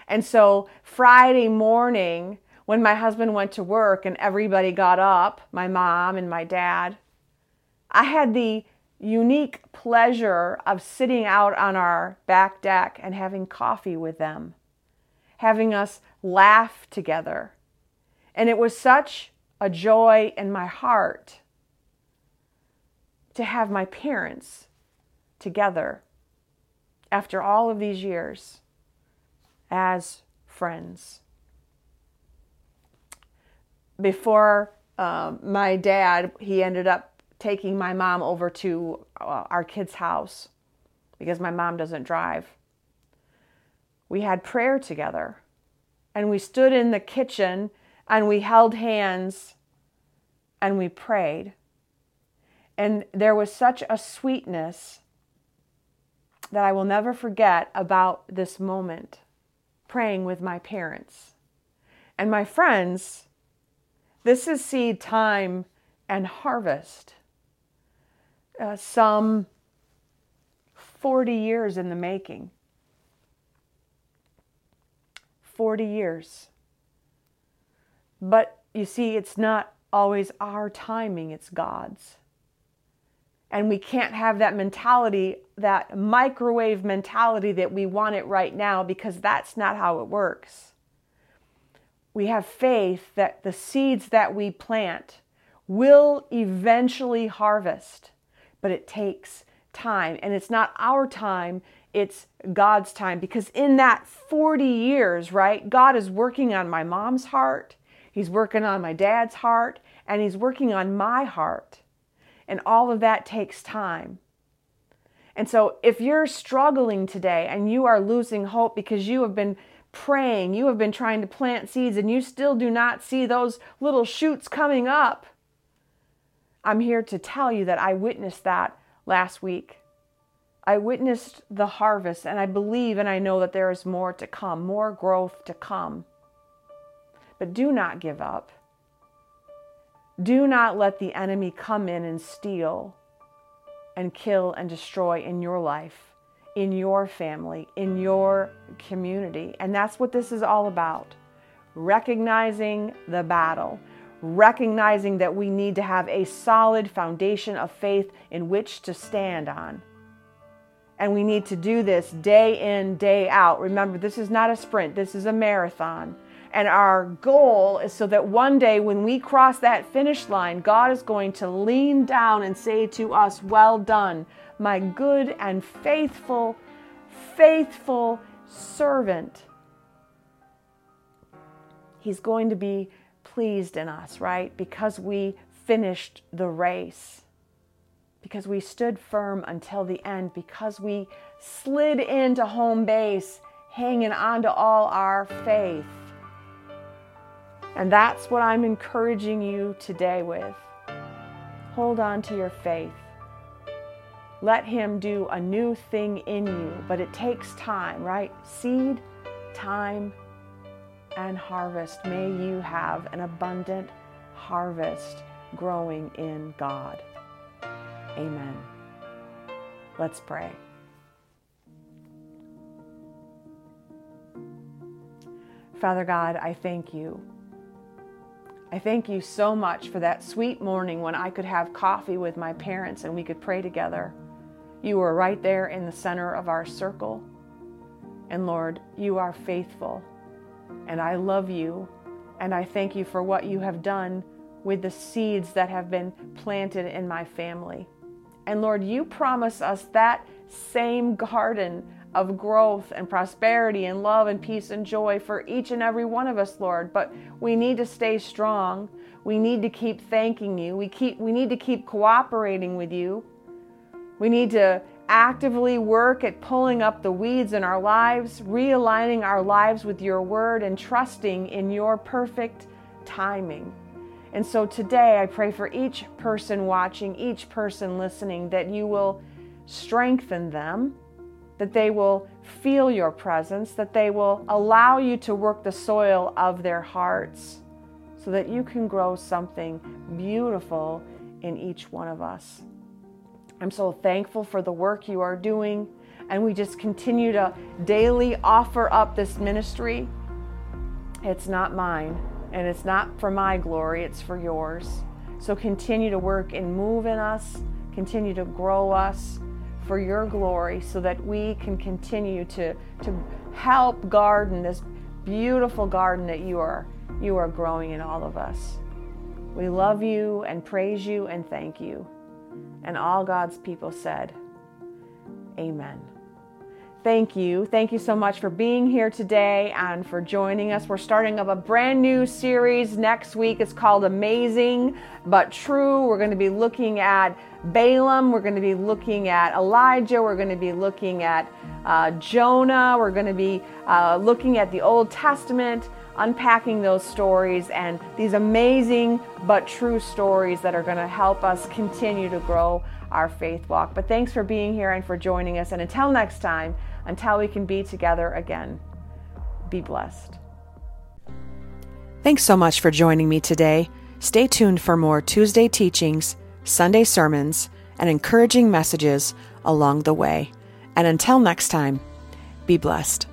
And 0.07 0.25
so 0.25 0.67
Friday 0.81 1.47
morning, 1.47 2.39
when 2.65 2.81
my 2.81 2.95
husband 2.95 3.35
went 3.35 3.51
to 3.53 3.63
work 3.63 4.05
and 4.05 4.17
everybody 4.17 4.71
got 4.71 4.97
up, 4.97 5.41
my 5.51 5.67
mom 5.67 6.17
and 6.17 6.29
my 6.29 6.43
dad, 6.43 6.97
I 7.91 8.05
had 8.05 8.33
the 8.33 8.65
unique 8.99 9.61
pleasure 9.71 10.59
of 10.65 10.81
sitting 10.81 11.25
out 11.25 11.55
on 11.57 11.75
our 11.75 12.17
back 12.25 12.61
deck 12.61 12.99
and 13.03 13.13
having 13.13 13.45
coffee 13.45 13.97
with 13.97 14.17
them, 14.17 14.55
having 15.37 15.75
us 15.75 16.01
laugh 16.23 16.87
together. 16.89 17.51
And 18.33 18.49
it 18.49 18.57
was 18.57 18.75
such 18.75 19.32
a 19.59 19.69
joy 19.69 20.33
in 20.37 20.51
my 20.51 20.65
heart 20.65 21.39
to 23.33 23.43
have 23.43 23.71
my 23.71 23.85
parents 23.85 24.67
together 25.39 26.01
after 27.11 27.41
all 27.41 27.69
of 27.69 27.79
these 27.79 28.03
years 28.03 28.61
as 29.69 30.21
friends. 30.45 31.21
Before 33.99 34.73
uh, 34.97 35.33
my 35.41 35.75
dad, 35.75 36.31
he 36.39 36.63
ended 36.63 36.87
up 36.87 37.21
taking 37.39 37.77
my 37.77 37.93
mom 37.93 38.23
over 38.23 38.49
to 38.49 39.05
uh, 39.19 39.43
our 39.49 39.63
kids' 39.63 39.95
house 39.95 40.49
because 41.19 41.39
my 41.39 41.51
mom 41.51 41.77
doesn't 41.77 42.03
drive. 42.03 42.47
We 44.09 44.21
had 44.21 44.43
prayer 44.43 44.79
together 44.79 45.37
and 46.15 46.29
we 46.29 46.39
stood 46.39 46.73
in 46.73 46.91
the 46.91 46.99
kitchen 46.99 47.71
and 48.07 48.27
we 48.27 48.41
held 48.41 48.73
hands 48.73 49.55
and 50.61 50.77
we 50.77 50.89
prayed. 50.89 51.53
And 52.77 53.05
there 53.13 53.35
was 53.35 53.51
such 53.51 53.83
a 53.89 53.97
sweetness 53.97 55.01
that 56.51 56.63
I 56.63 56.71
will 56.71 56.85
never 56.85 57.13
forget 57.13 57.69
about 57.73 58.23
this 58.27 58.59
moment 58.59 59.19
praying 59.87 60.25
with 60.25 60.41
my 60.41 60.59
parents. 60.59 61.33
And 62.17 62.29
my 62.31 62.45
friends, 62.45 63.27
this 64.23 64.47
is 64.47 64.63
seed 64.63 64.99
time 64.99 65.65
and 66.07 66.25
harvest. 66.27 67.15
Uh, 68.59 68.75
some 68.75 69.47
40 70.73 71.33
years 71.33 71.77
in 71.77 71.89
the 71.89 71.95
making. 71.95 72.49
40 75.41 75.85
years. 75.85 76.47
But 78.23 78.59
you 78.73 78.85
see, 78.85 79.17
it's 79.17 79.37
not 79.37 79.73
always 79.91 80.31
our 80.39 80.69
timing, 80.69 81.31
it's 81.31 81.49
God's. 81.49 82.15
And 83.51 83.67
we 83.67 83.77
can't 83.77 84.13
have 84.13 84.39
that 84.39 84.55
mentality, 84.55 85.35
that 85.57 85.97
microwave 85.97 86.85
mentality 86.85 87.51
that 87.51 87.73
we 87.73 87.85
want 87.85 88.15
it 88.15 88.25
right 88.25 88.55
now, 88.55 88.81
because 88.81 89.19
that's 89.19 89.57
not 89.57 89.75
how 89.75 89.99
it 89.99 90.07
works. 90.07 90.71
We 92.13 92.27
have 92.27 92.45
faith 92.45 93.13
that 93.15 93.43
the 93.43 93.51
seeds 93.51 94.07
that 94.07 94.33
we 94.33 94.51
plant 94.51 95.19
will 95.67 96.25
eventually 96.31 97.27
harvest, 97.27 98.11
but 98.61 98.71
it 98.71 98.87
takes 98.87 99.43
time. 99.73 100.17
And 100.23 100.33
it's 100.33 100.49
not 100.49 100.73
our 100.77 101.07
time, 101.07 101.61
it's 101.91 102.27
God's 102.53 102.93
time. 102.93 103.19
Because 103.19 103.49
in 103.49 103.75
that 103.77 104.07
40 104.07 104.63
years, 104.63 105.33
right, 105.33 105.69
God 105.69 105.97
is 105.97 106.09
working 106.09 106.53
on 106.53 106.69
my 106.69 106.85
mom's 106.85 107.25
heart. 107.25 107.75
He's 108.13 108.29
working 108.29 108.63
on 108.63 108.79
my 108.79 108.93
dad's 108.93 109.35
heart 109.35 109.79
and 110.07 110.21
He's 110.21 110.37
working 110.37 110.71
on 110.71 110.95
my 110.95 111.23
heart. 111.23 111.79
And 112.47 112.61
all 112.63 112.91
of 112.91 112.99
that 112.99 113.25
takes 113.25 113.63
time. 113.63 114.19
And 115.35 115.49
so, 115.49 115.77
if 115.81 115.99
you're 115.99 116.27
struggling 116.27 117.07
today 117.07 117.47
and 117.49 117.71
you 117.71 117.85
are 117.85 117.99
losing 117.99 118.45
hope 118.45 118.75
because 118.75 119.07
you 119.07 119.23
have 119.23 119.33
been 119.33 119.57
praying, 119.91 120.53
you 120.53 120.67
have 120.67 120.77
been 120.77 120.91
trying 120.91 121.21
to 121.21 121.27
plant 121.27 121.69
seeds, 121.69 121.97
and 121.97 122.11
you 122.11 122.21
still 122.21 122.55
do 122.55 122.69
not 122.69 123.01
see 123.01 123.25
those 123.25 123.59
little 123.79 124.05
shoots 124.05 124.47
coming 124.47 124.87
up, 124.87 125.25
I'm 126.63 126.81
here 126.81 127.01
to 127.01 127.17
tell 127.17 127.51
you 127.51 127.65
that 127.65 127.79
I 127.79 127.95
witnessed 127.95 128.43
that 128.43 128.77
last 129.07 129.41
week. 129.41 129.79
I 130.65 130.77
witnessed 130.77 131.41
the 131.49 131.65
harvest, 131.65 132.27
and 132.27 132.39
I 132.39 132.45
believe 132.45 132.99
and 132.99 133.09
I 133.09 133.17
know 133.17 133.39
that 133.39 133.53
there 133.53 133.71
is 133.71 133.87
more 133.87 134.13
to 134.13 134.27
come, 134.27 134.65
more 134.65 134.91
growth 134.91 135.45
to 135.45 135.55
come. 135.55 136.05
But 137.43 137.53
do 137.53 137.73
not 137.73 137.99
give 137.99 138.21
up. 138.21 138.53
Do 140.21 140.47
not 140.47 140.77
let 140.77 140.97
the 140.97 141.13
enemy 141.13 141.51
come 141.51 141.89
in 141.89 142.05
and 142.05 142.21
steal 142.21 142.95
and 143.97 144.13
kill 144.13 144.53
and 144.53 144.69
destroy 144.69 145.21
in 145.21 145.41
your 145.41 145.59
life, 145.59 146.13
in 146.55 146.71
your 146.71 147.05
family, 147.05 147.67
in 147.75 147.97
your 147.97 148.53
community. 148.77 149.55
And 149.59 149.75
that's 149.75 149.99
what 149.99 150.13
this 150.13 150.31
is 150.31 150.41
all 150.41 150.67
about 150.67 151.15
recognizing 151.75 152.93
the 153.09 153.23
battle, 153.23 153.77
recognizing 154.21 155.17
that 155.17 155.35
we 155.35 155.49
need 155.49 155.75
to 155.75 155.83
have 155.83 156.07
a 156.07 156.23
solid 156.23 156.89
foundation 156.89 157.57
of 157.57 157.73
faith 157.73 158.09
in 158.31 158.47
which 158.47 158.81
to 158.83 158.93
stand 158.93 159.49
on. 159.49 159.81
And 160.97 161.13
we 161.13 161.25
need 161.25 161.45
to 161.47 161.57
do 161.57 161.83
this 161.83 162.09
day 162.09 162.79
in, 162.79 162.95
day 162.95 163.27
out. 163.27 163.59
Remember, 163.59 163.97
this 163.97 164.17
is 164.17 164.29
not 164.29 164.49
a 164.49 164.55
sprint, 164.55 164.95
this 164.95 165.13
is 165.13 165.25
a 165.25 165.33
marathon. 165.33 166.15
And 166.53 166.67
our 166.67 167.05
goal 167.21 167.79
is 167.79 167.91
so 167.91 168.05
that 168.07 168.27
one 168.27 168.59
day 168.59 168.79
when 168.79 169.03
we 169.03 169.17
cross 169.17 169.57
that 169.59 169.91
finish 169.91 170.29
line, 170.29 170.61
God 170.61 170.91
is 170.91 171.01
going 171.01 171.33
to 171.33 171.49
lean 171.49 172.05
down 172.05 172.43
and 172.43 172.55
say 172.55 172.85
to 172.87 173.13
us, 173.15 173.41
Well 173.41 173.79
done, 173.79 174.27
my 174.59 174.79
good 174.79 175.35
and 175.39 175.65
faithful, 175.65 176.55
faithful 177.35 178.19
servant. 178.47 179.45
He's 181.99 182.19
going 182.19 182.51
to 182.51 182.55
be 182.55 182.91
pleased 183.23 183.75
in 183.75 183.89
us, 183.89 184.21
right? 184.21 184.55
Because 184.55 184.99
we 184.99 185.35
finished 185.65 186.21
the 186.31 186.47
race, 186.47 187.21
because 188.21 188.47
we 188.47 188.59
stood 188.59 188.99
firm 188.99 189.43
until 189.47 189.85
the 189.85 190.05
end, 190.05 190.35
because 190.35 190.79
we 190.79 191.07
slid 191.39 191.99
into 191.99 192.45
home 192.45 192.85
base, 192.85 193.39
hanging 193.71 194.11
on 194.11 194.43
to 194.43 194.53
all 194.53 194.85
our 194.89 195.25
faith. 195.43 195.85
And 197.75 197.91
that's 197.91 198.29
what 198.29 198.41
I'm 198.41 198.63
encouraging 198.63 199.41
you 199.41 199.75
today 199.79 200.21
with. 200.21 200.55
Hold 201.73 201.99
on 201.99 202.21
to 202.23 202.37
your 202.37 202.51
faith. 202.51 202.91
Let 204.41 204.65
Him 204.65 204.99
do 204.99 205.27
a 205.31 205.39
new 205.39 205.73
thing 205.89 206.19
in 206.19 206.45
you, 206.45 206.83
but 206.87 206.99
it 206.99 207.11
takes 207.13 207.55
time, 207.55 208.03
right? 208.03 208.31
Seed, 208.45 209.01
time, 209.53 210.13
and 211.17 211.37
harvest. 211.37 212.03
May 212.05 212.27
you 212.27 212.59
have 212.59 213.11
an 213.11 213.21
abundant 213.21 213.89
harvest 214.35 215.23
growing 215.55 216.11
in 216.17 216.53
God. 216.57 217.01
Amen. 218.17 218.55
Let's 219.97 220.19
pray. 220.19 220.51
Father 225.79 226.05
God, 226.05 226.35
I 226.35 226.53
thank 226.53 226.93
you 226.93 227.19
I 228.73 228.79
thank 228.79 229.07
you 229.07 229.21
so 229.21 229.55
much 229.55 229.89
for 229.89 229.99
that 229.99 230.23
sweet 230.23 230.59
morning 230.59 231.03
when 231.03 231.13
I 231.13 231.29
could 231.29 231.45
have 231.45 231.73
coffee 231.73 232.17
with 232.17 232.37
my 232.37 232.53
parents 232.53 233.03
and 233.03 233.13
we 233.13 233.21
could 233.21 233.39
pray 233.39 233.61
together. 233.61 234.15
You 234.81 234.97
were 234.97 235.13
right 235.13 235.39
there 235.43 235.67
in 235.67 235.85
the 235.85 235.91
center 235.91 236.33
of 236.33 236.49
our 236.49 236.65
circle. 236.65 237.21
And 238.31 238.47
Lord, 238.47 238.79
you 238.97 239.19
are 239.19 239.31
faithful. 239.31 240.01
And 240.87 240.99
I 240.99 241.17
love 241.17 241.51
you. 241.51 241.87
And 242.39 242.51
I 242.51 242.63
thank 242.63 242.95
you 242.95 243.05
for 243.05 243.21
what 243.21 243.43
you 243.43 243.59
have 243.59 243.83
done 243.83 244.23
with 244.63 244.81
the 244.81 244.89
seeds 244.89 245.53
that 245.53 245.69
have 245.69 245.91
been 245.91 246.11
planted 246.33 246.87
in 246.87 247.07
my 247.07 247.23
family. 247.23 247.87
And 248.47 248.63
Lord, 248.63 248.83
you 248.83 249.05
promise 249.05 249.61
us 249.61 249.83
that 249.91 250.27
same 250.49 251.15
garden 251.15 251.87
of 252.15 252.37
growth 252.37 252.91
and 252.95 253.09
prosperity 253.09 253.85
and 253.85 254.03
love 254.03 254.27
and 254.27 254.41
peace 254.41 254.69
and 254.69 254.85
joy 254.85 255.19
for 255.19 255.45
each 255.47 255.71
and 255.71 255.81
every 255.81 256.05
one 256.05 256.27
of 256.27 256.37
us, 256.37 256.59
Lord. 256.59 256.93
But 256.93 257.13
we 257.39 257.55
need 257.55 257.77
to 257.77 257.85
stay 257.85 258.17
strong. 258.17 258.89
We 259.23 259.39
need 259.39 259.61
to 259.61 259.69
keep 259.69 260.09
thanking 260.09 260.57
you. 260.57 260.75
We 260.75 260.87
keep 260.87 261.19
we 261.19 261.31
need 261.31 261.49
to 261.49 261.57
keep 261.57 261.85
cooperating 261.85 262.75
with 262.75 262.91
you. 262.91 263.23
We 264.19 264.29
need 264.29 264.51
to 264.51 264.81
actively 265.09 265.77
work 265.77 266.23
at 266.23 266.39
pulling 266.39 266.81
up 266.81 267.03
the 267.03 267.11
weeds 267.11 267.53
in 267.53 267.63
our 267.63 267.79
lives, 267.79 268.41
realigning 268.41 269.23
our 269.23 269.41
lives 269.41 269.83
with 269.83 270.01
your 270.01 270.21
word 270.21 270.63
and 270.63 270.77
trusting 270.77 271.47
in 271.49 271.71
your 271.71 271.97
perfect 271.97 272.67
timing. 273.05 273.71
And 274.33 274.45
so 274.45 274.65
today 274.65 275.19
I 275.21 275.25
pray 275.25 275.51
for 275.51 275.71
each 275.71 276.05
person 276.17 276.65
watching, 276.65 277.15
each 277.15 277.49
person 277.49 277.97
listening 277.97 278.49
that 278.49 278.69
you 278.69 278.87
will 278.87 279.21
strengthen 279.65 280.49
them 280.49 280.95
that 281.63 281.71
they 281.71 281.91
will 281.91 282.27
feel 282.61 282.91
your 282.91 283.09
presence, 283.09 283.71
that 283.71 283.93
they 283.93 284.09
will 284.09 284.43
allow 284.49 284.97
you 284.97 285.15
to 285.15 285.33
work 285.33 285.63
the 285.63 285.71
soil 285.71 286.33
of 286.35 286.61
their 286.61 286.81
hearts 286.81 287.59
so 288.21 288.31
that 288.31 288.49
you 288.49 288.63
can 288.63 288.85
grow 288.85 289.15
something 289.15 289.79
beautiful 290.17 291.01
in 291.41 291.55
each 291.55 291.89
one 291.89 292.09
of 292.09 292.21
us. 292.21 292.63
I'm 293.61 293.71
so 293.71 293.93
thankful 293.93 294.43
for 294.43 294.61
the 294.61 294.73
work 294.73 295.07
you 295.07 295.21
are 295.21 295.37
doing, 295.37 295.87
and 296.29 296.43
we 296.43 296.53
just 296.53 296.77
continue 296.79 297.31
to 297.31 297.53
daily 297.85 298.35
offer 298.43 298.91
up 298.91 299.15
this 299.15 299.37
ministry. 299.37 300.05
It's 301.23 301.47
not 301.47 301.73
mine, 301.73 302.19
and 302.51 302.67
it's 302.67 302.83
not 302.83 303.17
for 303.21 303.31
my 303.31 303.55
glory, 303.55 304.03
it's 304.03 304.21
for 304.21 304.37
yours. 304.37 304.89
So 305.39 305.55
continue 305.55 306.09
to 306.09 306.19
work 306.19 306.51
and 306.51 306.75
move 306.75 307.05
in 307.05 307.19
us, 307.19 307.59
continue 307.93 308.33
to 308.33 308.43
grow 308.43 308.91
us, 308.91 309.39
for 309.85 309.99
your 309.99 310.25
glory 310.25 310.81
so 310.81 310.99
that 311.01 311.23
we 311.25 311.55
can 311.55 311.77
continue 311.77 312.45
to, 312.45 312.73
to 313.03 313.23
help 313.53 314.09
garden 314.09 314.61
this 314.61 314.81
beautiful 315.23 315.85
garden 315.85 316.27
that 316.27 316.41
you 316.41 316.59
are 316.59 316.85
you 317.21 317.37
are 317.37 317.47
growing 317.47 317.91
in 317.91 318.01
all 318.01 318.23
of 318.23 318.37
us. 318.37 318.79
We 319.55 319.69
love 319.69 320.03
you 320.03 320.43
and 320.43 320.65
praise 320.65 321.05
you 321.05 321.27
and 321.27 321.47
thank 321.49 321.79
you. 321.79 322.05
And 322.83 322.97
all 322.97 323.23
God's 323.23 323.57
people 323.57 323.91
said, 323.91 324.33
Amen. 325.57 326.01
Thank 327.03 327.35
you. 327.35 327.65
Thank 327.65 327.91
you 327.91 327.99
so 327.99 328.15
much 328.15 328.39
for 328.39 328.49
being 328.49 328.89
here 328.89 329.09
today 329.09 329.73
and 329.75 330.07
for 330.07 330.21
joining 330.21 330.71
us. 330.71 330.87
We're 330.87 330.97
starting 330.97 331.37
up 331.37 331.49
a 331.49 331.55
brand 331.55 332.01
new 332.01 332.25
series 332.25 332.97
next 332.97 333.35
week. 333.35 333.59
It's 333.59 333.73
called 333.73 334.05
Amazing 334.05 334.95
but 335.25 335.51
True. 335.51 336.07
We're 336.07 336.17
going 336.17 336.29
to 336.29 336.37
be 336.37 336.47
looking 336.47 337.01
at 337.01 337.37
Balaam. 337.65 338.31
We're 338.31 338.39
going 338.39 338.55
to 338.55 338.61
be 338.61 338.73
looking 338.73 339.27
at 339.27 339.53
Elijah. 339.53 340.21
We're 340.21 340.37
going 340.37 340.47
to 340.47 340.55
be 340.55 340.71
looking 340.71 341.23
at 341.23 341.51
uh, 341.85 342.11
Jonah. 342.11 342.95
We're 342.97 343.11
going 343.11 343.25
to 343.25 343.33
be 343.33 343.61
uh, 343.85 344.15
looking 344.15 344.57
at 344.57 344.71
the 344.71 344.79
Old 344.79 345.11
Testament, 345.11 345.89
unpacking 346.15 346.81
those 346.81 347.03
stories 347.03 347.69
and 347.71 347.99
these 348.15 348.31
amazing 348.31 349.19
but 349.45 349.67
true 349.67 349.99
stories 349.99 350.61
that 350.61 350.73
are 350.73 350.83
going 350.83 350.95
to 350.95 351.07
help 351.07 351.43
us 351.43 351.65
continue 351.67 352.29
to 352.29 352.39
grow 352.39 352.81
our 353.11 353.27
faith 353.27 353.67
walk. 353.67 353.93
But 353.93 354.07
thanks 354.07 354.31
for 354.31 354.43
being 354.43 354.73
here 354.73 354.91
and 354.91 355.03
for 355.05 355.17
joining 355.17 355.59
us. 355.59 355.73
And 355.73 355.81
until 355.81 356.09
next 356.09 356.39
time, 356.39 356.75
until 357.05 357.37
we 357.37 357.47
can 357.47 357.65
be 357.65 357.83
together 357.83 358.31
again. 358.33 358.79
Be 359.69 359.81
blessed. 359.81 360.37
Thanks 362.23 362.43
so 362.43 362.55
much 362.55 362.79
for 362.79 362.91
joining 362.91 363.27
me 363.27 363.39
today. 363.39 363.89
Stay 364.19 364.47
tuned 364.47 364.79
for 364.79 364.95
more 364.95 365.21
Tuesday 365.21 365.67
teachings, 365.67 366.37
Sunday 366.63 367.03
sermons, 367.03 367.69
and 367.99 368.09
encouraging 368.09 368.71
messages 368.71 369.33
along 369.65 370.03
the 370.03 370.13
way. 370.13 370.51
And 370.95 371.05
until 371.05 371.39
next 371.39 371.69
time, 371.69 371.99
be 372.65 372.77
blessed. 372.77 373.27